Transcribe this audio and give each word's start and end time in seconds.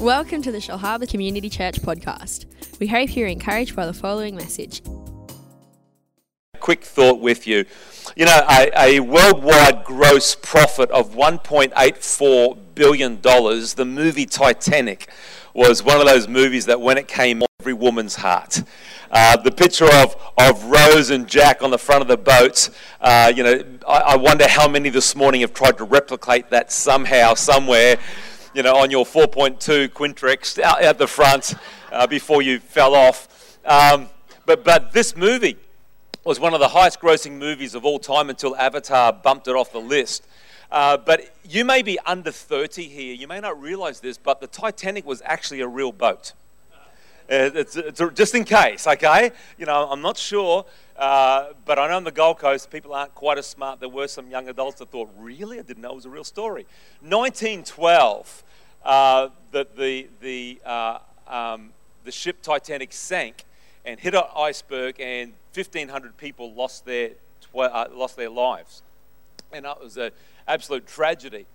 Welcome 0.00 0.40
to 0.44 0.50
the 0.50 0.56
Shellharbour 0.56 1.10
Community 1.10 1.50
Church 1.50 1.82
podcast. 1.82 2.46
We 2.80 2.86
hope 2.86 3.14
you're 3.14 3.28
encouraged 3.28 3.76
by 3.76 3.84
the 3.84 3.92
following 3.92 4.34
message. 4.34 4.80
Quick 6.58 6.84
thought 6.84 7.20
with 7.20 7.46
you. 7.46 7.66
You 8.16 8.24
know, 8.24 8.40
a, 8.48 8.70
a 8.78 9.00
worldwide 9.00 9.84
gross 9.84 10.34
profit 10.34 10.90
of 10.90 11.14
$1.84 11.14 12.58
billion, 12.74 13.20
the 13.20 13.84
movie 13.86 14.24
Titanic 14.24 15.10
was 15.52 15.82
one 15.82 16.00
of 16.00 16.06
those 16.06 16.26
movies 16.26 16.64
that 16.64 16.80
when 16.80 16.96
it 16.96 17.06
came 17.06 17.42
on, 17.42 17.46
every 17.60 17.74
woman's 17.74 18.16
heart. 18.16 18.62
Uh, 19.10 19.36
the 19.36 19.50
picture 19.50 19.84
of, 19.84 20.16
of 20.38 20.64
Rose 20.64 21.10
and 21.10 21.28
Jack 21.28 21.62
on 21.62 21.70
the 21.70 21.78
front 21.78 22.00
of 22.00 22.08
the 22.08 22.16
boat, 22.16 22.70
uh, 23.02 23.30
you 23.36 23.42
know, 23.42 23.62
I, 23.86 23.98
I 23.98 24.16
wonder 24.16 24.48
how 24.48 24.66
many 24.66 24.88
this 24.88 25.14
morning 25.14 25.42
have 25.42 25.52
tried 25.52 25.76
to 25.76 25.84
replicate 25.84 26.48
that 26.48 26.72
somehow, 26.72 27.34
somewhere 27.34 27.98
you 28.54 28.62
know, 28.62 28.76
on 28.76 28.90
your 28.90 29.04
4.2 29.04 29.88
Quintrex 29.88 30.60
out, 30.60 30.98
the 30.98 31.06
front 31.06 31.54
uh, 31.92 32.06
before 32.06 32.42
you 32.42 32.58
fell 32.58 32.94
off. 32.94 33.58
Um, 33.64 34.08
but, 34.46 34.64
but 34.64 34.92
this 34.92 35.16
movie 35.16 35.56
was 36.24 36.40
one 36.40 36.52
of 36.52 36.60
the 36.60 36.68
highest 36.68 37.00
grossing 37.00 37.38
movies 37.38 37.74
of 37.74 37.84
all 37.84 37.98
time 37.98 38.28
until 38.28 38.56
Avatar 38.56 39.12
bumped 39.12 39.48
it 39.48 39.54
off 39.54 39.72
the 39.72 39.80
list. 39.80 40.26
Uh, 40.70 40.96
but 40.96 41.34
you 41.48 41.64
may 41.64 41.82
be 41.82 41.98
under 42.06 42.30
30 42.30 42.84
here. 42.84 43.14
You 43.14 43.26
may 43.26 43.40
not 43.40 43.60
realize 43.60 44.00
this, 44.00 44.18
but 44.18 44.40
the 44.40 44.46
Titanic 44.46 45.06
was 45.06 45.22
actually 45.24 45.60
a 45.60 45.68
real 45.68 45.92
boat. 45.92 46.32
Uh, 47.30 47.48
it's, 47.54 47.76
it's, 47.76 48.02
just 48.14 48.34
in 48.34 48.42
case, 48.42 48.88
okay? 48.88 49.30
You 49.56 49.64
know, 49.64 49.88
I'm 49.88 50.02
not 50.02 50.16
sure, 50.16 50.64
uh, 50.96 51.50
but 51.64 51.78
I 51.78 51.86
know 51.86 51.96
on 51.96 52.02
the 52.02 52.10
Gold 52.10 52.38
Coast, 52.38 52.72
people 52.72 52.92
aren't 52.92 53.14
quite 53.14 53.38
as 53.38 53.46
smart. 53.46 53.78
There 53.78 53.88
were 53.88 54.08
some 54.08 54.28
young 54.28 54.48
adults 54.48 54.80
that 54.80 54.90
thought, 54.90 55.08
really? 55.16 55.60
I 55.60 55.62
didn't 55.62 55.80
know 55.80 55.92
it 55.92 55.94
was 55.94 56.06
a 56.06 56.10
real 56.10 56.24
story. 56.24 56.66
1912, 57.02 58.42
uh, 58.84 59.28
the, 59.52 59.64
the, 59.78 60.08
the, 60.20 60.60
uh, 60.66 60.98
um, 61.28 61.70
the 62.02 62.10
ship 62.10 62.42
Titanic 62.42 62.92
sank 62.92 63.44
and 63.84 64.00
hit 64.00 64.16
an 64.16 64.24
iceberg, 64.36 64.96
and 64.98 65.32
1,500 65.54 66.16
people 66.16 66.52
lost 66.52 66.84
their, 66.84 67.10
uh, 67.54 67.86
lost 67.92 68.16
their 68.16 68.28
lives. 68.28 68.82
And 69.52 69.66
that 69.66 69.80
was 69.80 69.96
an 69.96 70.10
absolute 70.48 70.84
tragedy 70.88 71.46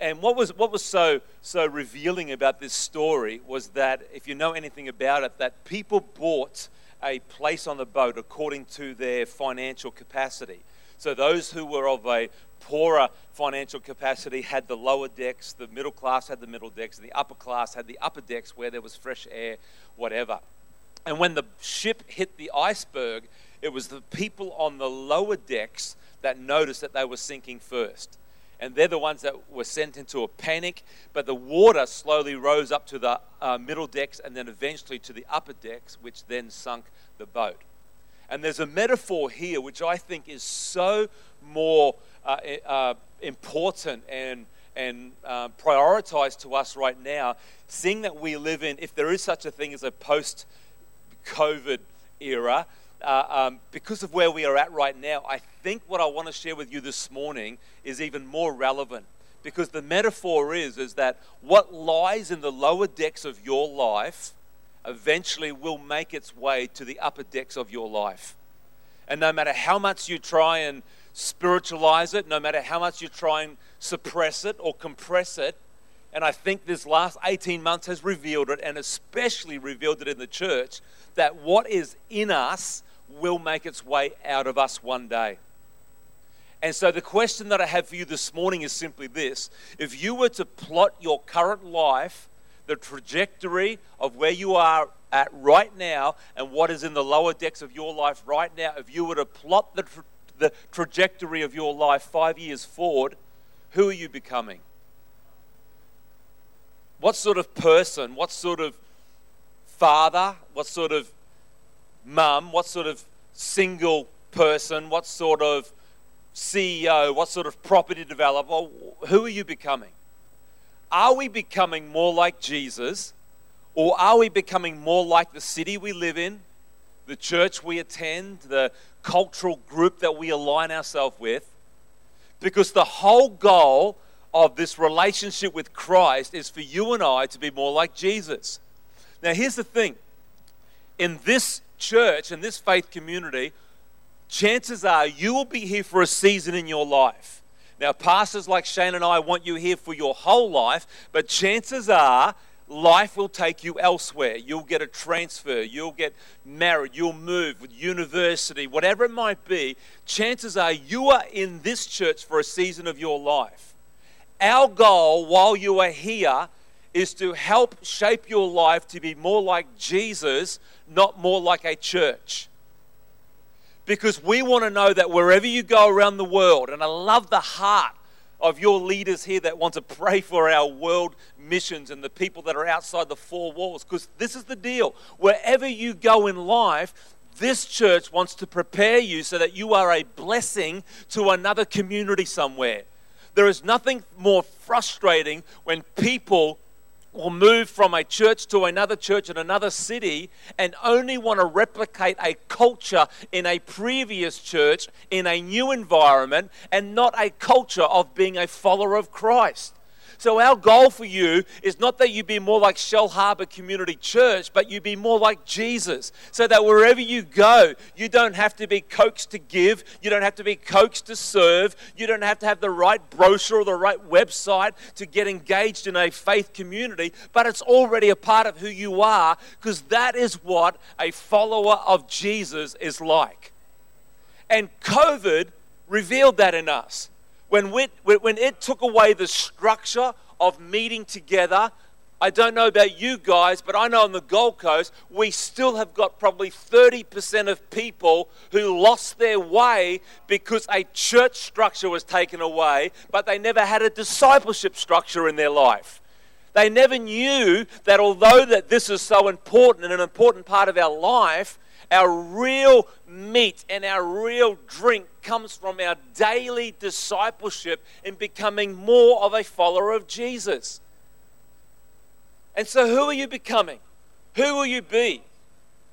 and 0.00 0.20
what 0.20 0.36
was, 0.36 0.56
what 0.56 0.70
was 0.70 0.84
so, 0.84 1.20
so 1.42 1.66
revealing 1.66 2.32
about 2.32 2.60
this 2.60 2.72
story 2.72 3.40
was 3.46 3.68
that, 3.68 4.02
if 4.12 4.28
you 4.28 4.34
know 4.34 4.52
anything 4.52 4.88
about 4.88 5.22
it, 5.22 5.38
that 5.38 5.64
people 5.64 6.00
bought 6.00 6.68
a 7.02 7.18
place 7.20 7.66
on 7.66 7.76
the 7.76 7.86
boat 7.86 8.18
according 8.18 8.64
to 8.66 8.94
their 8.94 9.26
financial 9.26 9.90
capacity. 9.90 10.60
So 10.98 11.14
those 11.14 11.52
who 11.52 11.64
were 11.64 11.88
of 11.88 12.06
a 12.06 12.28
poorer 12.60 13.08
financial 13.32 13.80
capacity 13.80 14.42
had 14.42 14.66
the 14.66 14.76
lower 14.76 15.08
decks, 15.08 15.52
the 15.52 15.68
middle 15.68 15.92
class 15.92 16.28
had 16.28 16.40
the 16.40 16.46
middle 16.46 16.70
decks, 16.70 16.98
and 16.98 17.06
the 17.06 17.12
upper 17.12 17.34
class 17.34 17.74
had 17.74 17.86
the 17.86 17.98
upper 18.00 18.20
decks 18.20 18.56
where 18.56 18.70
there 18.70 18.80
was 18.80 18.96
fresh 18.96 19.26
air, 19.30 19.56
whatever. 19.96 20.40
And 21.04 21.18
when 21.18 21.34
the 21.34 21.44
ship 21.60 22.02
hit 22.06 22.36
the 22.36 22.50
iceberg, 22.54 23.24
it 23.62 23.72
was 23.72 23.88
the 23.88 24.00
people 24.10 24.52
on 24.52 24.78
the 24.78 24.90
lower 24.90 25.36
decks 25.36 25.96
that 26.22 26.38
noticed 26.38 26.80
that 26.80 26.92
they 26.92 27.04
were 27.04 27.16
sinking 27.16 27.60
first 27.60 28.18
and 28.60 28.74
they're 28.74 28.88
the 28.88 28.98
ones 28.98 29.22
that 29.22 29.50
were 29.50 29.64
sent 29.64 29.96
into 29.96 30.22
a 30.22 30.28
panic. 30.28 30.82
But 31.12 31.26
the 31.26 31.34
water 31.34 31.86
slowly 31.86 32.34
rose 32.34 32.72
up 32.72 32.86
to 32.86 32.98
the 32.98 33.20
uh, 33.40 33.58
middle 33.58 33.86
decks 33.86 34.20
and 34.20 34.36
then 34.36 34.48
eventually 34.48 34.98
to 35.00 35.12
the 35.12 35.26
upper 35.30 35.52
decks, 35.52 35.98
which 36.00 36.24
then 36.26 36.50
sunk 36.50 36.84
the 37.18 37.26
boat. 37.26 37.60
And 38.28 38.42
there's 38.42 38.60
a 38.60 38.66
metaphor 38.66 39.30
here 39.30 39.60
which 39.60 39.82
I 39.82 39.96
think 39.96 40.28
is 40.28 40.42
so 40.42 41.08
more 41.52 41.94
uh, 42.24 42.38
uh, 42.66 42.94
important 43.22 44.02
and 44.08 44.46
and 44.76 45.12
uh, 45.24 45.48
prioritized 45.58 46.40
to 46.40 46.54
us 46.54 46.76
right 46.76 47.02
now, 47.02 47.36
seeing 47.66 48.02
that 48.02 48.20
we 48.20 48.36
live 48.36 48.62
in, 48.62 48.76
if 48.78 48.94
there 48.94 49.10
is 49.10 49.22
such 49.22 49.46
a 49.46 49.50
thing 49.50 49.72
as 49.72 49.82
a 49.82 49.90
post 49.90 50.44
COVID 51.24 51.78
era, 52.20 52.66
uh, 53.02 53.24
um, 53.28 53.60
because 53.72 54.02
of 54.02 54.12
where 54.12 54.30
we 54.30 54.44
are 54.44 54.56
at 54.56 54.72
right 54.72 54.98
now, 54.98 55.22
I 55.28 55.38
think 55.38 55.82
what 55.86 56.00
I 56.00 56.06
want 56.06 56.26
to 56.26 56.32
share 56.32 56.56
with 56.56 56.72
you 56.72 56.80
this 56.80 57.10
morning 57.10 57.58
is 57.84 58.00
even 58.00 58.26
more 58.26 58.52
relevant. 58.52 59.06
Because 59.42 59.68
the 59.68 59.82
metaphor 59.82 60.54
is, 60.54 60.76
is 60.76 60.94
that 60.94 61.20
what 61.40 61.72
lies 61.72 62.30
in 62.30 62.40
the 62.40 62.50
lower 62.50 62.86
decks 62.86 63.24
of 63.24 63.44
your 63.44 63.68
life 63.68 64.32
eventually 64.84 65.52
will 65.52 65.78
make 65.78 66.14
its 66.14 66.36
way 66.36 66.68
to 66.74 66.84
the 66.84 66.98
upper 67.00 67.22
decks 67.22 67.56
of 67.56 67.70
your 67.70 67.88
life. 67.88 68.34
And 69.08 69.20
no 69.20 69.32
matter 69.32 69.52
how 69.52 69.78
much 69.78 70.08
you 70.08 70.18
try 70.18 70.58
and 70.58 70.82
spiritualize 71.12 72.12
it, 72.12 72.28
no 72.28 72.40
matter 72.40 72.60
how 72.60 72.78
much 72.78 73.00
you 73.00 73.08
try 73.08 73.42
and 73.42 73.56
suppress 73.78 74.44
it 74.44 74.56
or 74.58 74.74
compress 74.74 75.38
it, 75.38 75.56
and 76.16 76.24
I 76.24 76.32
think 76.32 76.64
this 76.64 76.86
last 76.86 77.18
18 77.22 77.62
months 77.62 77.88
has 77.88 78.02
revealed 78.02 78.48
it, 78.48 78.58
and 78.62 78.78
especially 78.78 79.58
revealed 79.58 80.00
it 80.00 80.08
in 80.08 80.18
the 80.18 80.26
church, 80.26 80.80
that 81.14 81.36
what 81.36 81.68
is 81.68 81.94
in 82.08 82.30
us 82.30 82.82
will 83.20 83.38
make 83.38 83.66
its 83.66 83.84
way 83.84 84.12
out 84.24 84.46
of 84.46 84.56
us 84.56 84.82
one 84.82 85.08
day. 85.08 85.36
And 86.62 86.74
so, 86.74 86.90
the 86.90 87.02
question 87.02 87.50
that 87.50 87.60
I 87.60 87.66
have 87.66 87.86
for 87.88 87.96
you 87.96 88.06
this 88.06 88.32
morning 88.32 88.62
is 88.62 88.72
simply 88.72 89.08
this 89.08 89.50
if 89.78 90.02
you 90.02 90.14
were 90.14 90.30
to 90.30 90.46
plot 90.46 90.94
your 91.02 91.20
current 91.26 91.66
life, 91.66 92.28
the 92.66 92.76
trajectory 92.76 93.78
of 94.00 94.16
where 94.16 94.30
you 94.30 94.54
are 94.54 94.88
at 95.12 95.28
right 95.34 95.76
now, 95.76 96.16
and 96.34 96.50
what 96.50 96.70
is 96.70 96.82
in 96.82 96.94
the 96.94 97.04
lower 97.04 97.34
decks 97.34 97.60
of 97.60 97.72
your 97.72 97.92
life 97.92 98.22
right 98.24 98.50
now, 98.56 98.72
if 98.78 98.92
you 98.92 99.04
were 99.04 99.16
to 99.16 99.26
plot 99.26 99.76
the, 99.76 99.82
tra- 99.82 100.04
the 100.38 100.52
trajectory 100.72 101.42
of 101.42 101.54
your 101.54 101.74
life 101.74 102.04
five 102.04 102.38
years 102.38 102.64
forward, 102.64 103.16
who 103.72 103.90
are 103.90 103.92
you 103.92 104.08
becoming? 104.08 104.60
What 107.00 107.16
sort 107.16 107.38
of 107.38 107.54
person, 107.54 108.14
what 108.14 108.30
sort 108.30 108.60
of 108.60 108.74
father, 109.66 110.34
what 110.54 110.66
sort 110.66 110.92
of 110.92 111.10
mum, 112.04 112.52
what 112.52 112.66
sort 112.66 112.86
of 112.86 113.04
single 113.34 114.08
person, 114.30 114.88
what 114.88 115.06
sort 115.06 115.42
of 115.42 115.70
CEO, 116.34 117.14
what 117.14 117.28
sort 117.28 117.46
of 117.46 117.62
property 117.62 118.04
developer, 118.04 118.68
who 119.08 119.24
are 119.24 119.28
you 119.28 119.44
becoming? 119.44 119.90
Are 120.90 121.14
we 121.14 121.28
becoming 121.28 121.88
more 121.88 122.12
like 122.14 122.40
Jesus 122.40 123.12
or 123.74 123.98
are 124.00 124.18
we 124.18 124.28
becoming 124.28 124.80
more 124.80 125.04
like 125.04 125.32
the 125.32 125.40
city 125.40 125.76
we 125.76 125.92
live 125.92 126.16
in, 126.16 126.40
the 127.06 127.16
church 127.16 127.62
we 127.62 127.78
attend, 127.78 128.40
the 128.40 128.72
cultural 129.02 129.60
group 129.68 129.98
that 130.00 130.16
we 130.16 130.30
align 130.30 130.70
ourselves 130.70 131.18
with? 131.20 131.46
Because 132.40 132.72
the 132.72 132.84
whole 132.84 133.28
goal 133.28 133.96
of 134.34 134.56
this 134.56 134.78
relationship 134.78 135.54
with 135.54 135.72
Christ 135.72 136.34
is 136.34 136.48
for 136.48 136.60
you 136.60 136.92
and 136.92 137.02
I 137.02 137.26
to 137.26 137.38
be 137.38 137.50
more 137.50 137.72
like 137.72 137.94
Jesus. 137.94 138.60
Now, 139.22 139.34
here's 139.34 139.56
the 139.56 139.64
thing 139.64 139.96
in 140.98 141.18
this 141.24 141.62
church 141.78 142.30
and 142.30 142.42
this 142.42 142.58
faith 142.58 142.90
community, 142.90 143.52
chances 144.28 144.84
are 144.84 145.06
you 145.06 145.34
will 145.34 145.44
be 145.44 145.60
here 145.60 145.84
for 145.84 146.02
a 146.02 146.06
season 146.06 146.54
in 146.54 146.66
your 146.66 146.86
life. 146.86 147.42
Now, 147.78 147.92
pastors 147.92 148.48
like 148.48 148.64
Shane 148.64 148.94
and 148.94 149.04
I 149.04 149.18
want 149.18 149.46
you 149.46 149.56
here 149.56 149.76
for 149.76 149.94
your 149.94 150.14
whole 150.14 150.50
life, 150.50 150.86
but 151.12 151.28
chances 151.28 151.90
are 151.90 152.34
life 152.68 153.16
will 153.16 153.28
take 153.28 153.62
you 153.62 153.78
elsewhere. 153.78 154.36
You'll 154.36 154.62
get 154.62 154.82
a 154.82 154.86
transfer, 154.86 155.60
you'll 155.60 155.92
get 155.92 156.14
married, 156.44 156.92
you'll 156.94 157.12
move 157.12 157.60
with 157.60 157.72
university, 157.72 158.66
whatever 158.66 159.04
it 159.04 159.10
might 159.10 159.44
be. 159.44 159.76
Chances 160.06 160.56
are 160.56 160.72
you 160.72 161.10
are 161.10 161.24
in 161.32 161.60
this 161.62 161.86
church 161.86 162.24
for 162.24 162.40
a 162.40 162.44
season 162.44 162.86
of 162.86 162.98
your 162.98 163.20
life. 163.20 163.74
Our 164.40 164.68
goal 164.68 165.26
while 165.26 165.56
you 165.56 165.80
are 165.80 165.90
here 165.90 166.48
is 166.92 167.14
to 167.14 167.32
help 167.32 167.76
shape 167.82 168.28
your 168.28 168.48
life 168.48 168.86
to 168.88 169.00
be 169.00 169.14
more 169.14 169.42
like 169.42 169.76
Jesus, 169.76 170.58
not 170.88 171.18
more 171.18 171.40
like 171.40 171.64
a 171.64 171.76
church. 171.76 172.48
Because 173.84 174.22
we 174.22 174.42
want 174.42 174.64
to 174.64 174.70
know 174.70 174.92
that 174.92 175.10
wherever 175.10 175.46
you 175.46 175.62
go 175.62 175.88
around 175.88 176.16
the 176.16 176.24
world, 176.24 176.70
and 176.70 176.82
I 176.82 176.86
love 176.86 177.30
the 177.30 177.40
heart 177.40 177.94
of 178.40 178.58
your 178.58 178.80
leaders 178.80 179.24
here 179.24 179.40
that 179.40 179.58
want 179.58 179.74
to 179.74 179.82
pray 179.82 180.20
for 180.20 180.50
our 180.50 180.66
world 180.66 181.14
missions 181.38 181.90
and 181.90 182.02
the 182.02 182.10
people 182.10 182.42
that 182.42 182.56
are 182.56 182.66
outside 182.66 183.08
the 183.08 183.16
four 183.16 183.52
walls. 183.52 183.84
Because 183.84 184.08
this 184.18 184.36
is 184.36 184.44
the 184.44 184.56
deal. 184.56 184.94
Wherever 185.18 185.66
you 185.66 185.94
go 185.94 186.26
in 186.26 186.36
life, 186.36 187.14
this 187.38 187.64
church 187.64 188.12
wants 188.12 188.34
to 188.36 188.46
prepare 188.46 188.98
you 188.98 189.22
so 189.22 189.38
that 189.38 189.56
you 189.56 189.74
are 189.74 189.92
a 189.92 190.02
blessing 190.02 190.82
to 191.10 191.30
another 191.30 191.64
community 191.64 192.24
somewhere. 192.24 192.82
There 193.36 193.48
is 193.48 193.62
nothing 193.62 194.02
more 194.16 194.42
frustrating 194.42 195.44
when 195.64 195.82
people 195.94 196.58
will 197.12 197.28
move 197.28 197.68
from 197.68 197.92
a 197.92 198.02
church 198.02 198.46
to 198.46 198.64
another 198.64 198.96
church 198.96 199.28
in 199.28 199.36
another 199.36 199.68
city 199.68 200.30
and 200.56 200.74
only 200.82 201.18
want 201.18 201.40
to 201.40 201.44
replicate 201.44 202.16
a 202.18 202.34
culture 202.48 203.06
in 203.32 203.44
a 203.44 203.58
previous 203.58 204.38
church 204.38 204.88
in 205.10 205.26
a 205.26 205.42
new 205.42 205.70
environment 205.70 206.50
and 206.72 206.94
not 206.94 207.14
a 207.18 207.28
culture 207.28 207.82
of 207.82 208.14
being 208.14 208.38
a 208.38 208.46
follower 208.46 208.96
of 208.96 209.12
Christ. 209.12 209.75
So, 210.18 210.40
our 210.40 210.56
goal 210.56 210.90
for 210.90 211.04
you 211.04 211.44
is 211.62 211.78
not 211.78 211.98
that 211.98 212.10
you 212.10 212.24
be 212.24 212.38
more 212.38 212.60
like 212.60 212.76
Shellharbour 212.76 213.48
Community 213.48 213.94
Church, 213.94 214.52
but 214.52 214.70
you 214.70 214.80
be 214.80 214.96
more 214.96 215.18
like 215.18 215.44
Jesus. 215.44 216.12
So 216.32 216.46
that 216.46 216.64
wherever 216.64 217.00
you 217.00 217.22
go, 217.22 217.74
you 217.96 218.08
don't 218.08 218.34
have 218.34 218.56
to 218.56 218.66
be 218.66 218.80
coaxed 218.80 219.30
to 219.30 219.38
give, 219.38 219.84
you 220.02 220.10
don't 220.10 220.22
have 220.22 220.34
to 220.36 220.44
be 220.44 220.56
coaxed 220.56 221.06
to 221.06 221.16
serve, 221.16 221.76
you 221.96 222.06
don't 222.06 222.22
have 222.22 222.38
to 222.40 222.46
have 222.46 222.60
the 222.60 222.70
right 222.70 223.00
brochure 223.10 223.60
or 223.60 223.64
the 223.64 223.74
right 223.74 223.98
website 224.08 224.72
to 224.96 225.06
get 225.06 225.28
engaged 225.28 225.86
in 225.86 225.96
a 225.96 226.10
faith 226.10 226.52
community, 226.52 227.12
but 227.32 227.46
it's 227.46 227.62
already 227.62 228.08
a 228.08 228.16
part 228.16 228.46
of 228.46 228.58
who 228.58 228.68
you 228.68 229.02
are 229.02 229.36
because 229.60 229.82
that 229.82 230.16
is 230.16 230.42
what 230.42 230.76
a 230.98 231.10
follower 231.10 231.80
of 231.86 232.08
Jesus 232.08 232.74
is 232.76 233.00
like. 233.00 233.52
And 234.48 234.68
COVID 234.80 235.48
revealed 235.88 236.36
that 236.36 236.54
in 236.54 236.68
us. 236.68 237.10
When, 237.64 237.88
when 238.04 238.38
it 238.38 238.60
took 238.60 238.82
away 238.82 239.14
the 239.14 239.26
structure 239.26 240.12
of 240.38 240.60
meeting 240.60 241.04
together, 241.04 241.70
I 242.20 242.30
don't 242.30 242.54
know 242.54 242.66
about 242.66 242.98
you 242.98 243.18
guys, 243.18 243.60
but 243.60 243.76
I 243.76 243.88
know 243.88 244.02
on 244.02 244.12
the 244.12 244.22
Gold 244.22 244.58
Coast, 244.58 244.92
we 245.10 245.30
still 245.30 245.76
have 245.76 245.92
got 245.92 246.18
probably 246.18 246.50
30% 246.50 247.50
of 247.50 247.68
people 247.70 248.28
who 248.52 248.80
lost 248.80 249.18
their 249.18 249.38
way 249.38 250.00
because 250.26 250.66
a 250.72 250.84
church 250.94 251.36
structure 251.36 251.90
was 251.90 252.04
taken 252.04 252.40
away, 252.40 252.92
but 253.10 253.26
they 253.26 253.38
never 253.38 253.66
had 253.66 253.82
a 253.82 253.90
discipleship 253.90 254.76
structure 254.76 255.28
in 255.28 255.36
their 255.36 255.50
life. 255.50 256.00
They 256.54 256.70
never 256.70 256.96
knew 256.96 257.66
that 257.84 258.00
although 258.00 258.46
that 258.46 258.70
this 258.70 258.88
is 258.88 259.02
so 259.02 259.28
important 259.28 259.84
and 259.84 259.92
an 259.92 260.00
important 260.00 260.46
part 260.46 260.70
of 260.70 260.78
our 260.78 260.94
life, 260.98 261.58
our 261.90 262.10
real 262.10 262.88
meat 263.08 263.64
and 263.68 263.84
our 263.84 264.02
real 264.04 264.58
drink 264.66 265.06
comes 265.22 265.56
from 265.56 265.80
our 265.80 265.96
daily 266.14 266.74
discipleship 266.78 267.84
in 268.04 268.14
becoming 268.14 268.74
more 268.74 269.22
of 269.22 269.34
a 269.34 269.44
follower 269.44 269.92
of 269.92 270.06
Jesus. 270.06 270.80
And 272.56 272.66
so, 272.66 272.88
who 272.88 273.04
are 273.04 273.12
you 273.12 273.28
becoming? 273.28 273.78
Who 274.34 274.54
will 274.54 274.66
you 274.66 274.82
be 274.82 275.22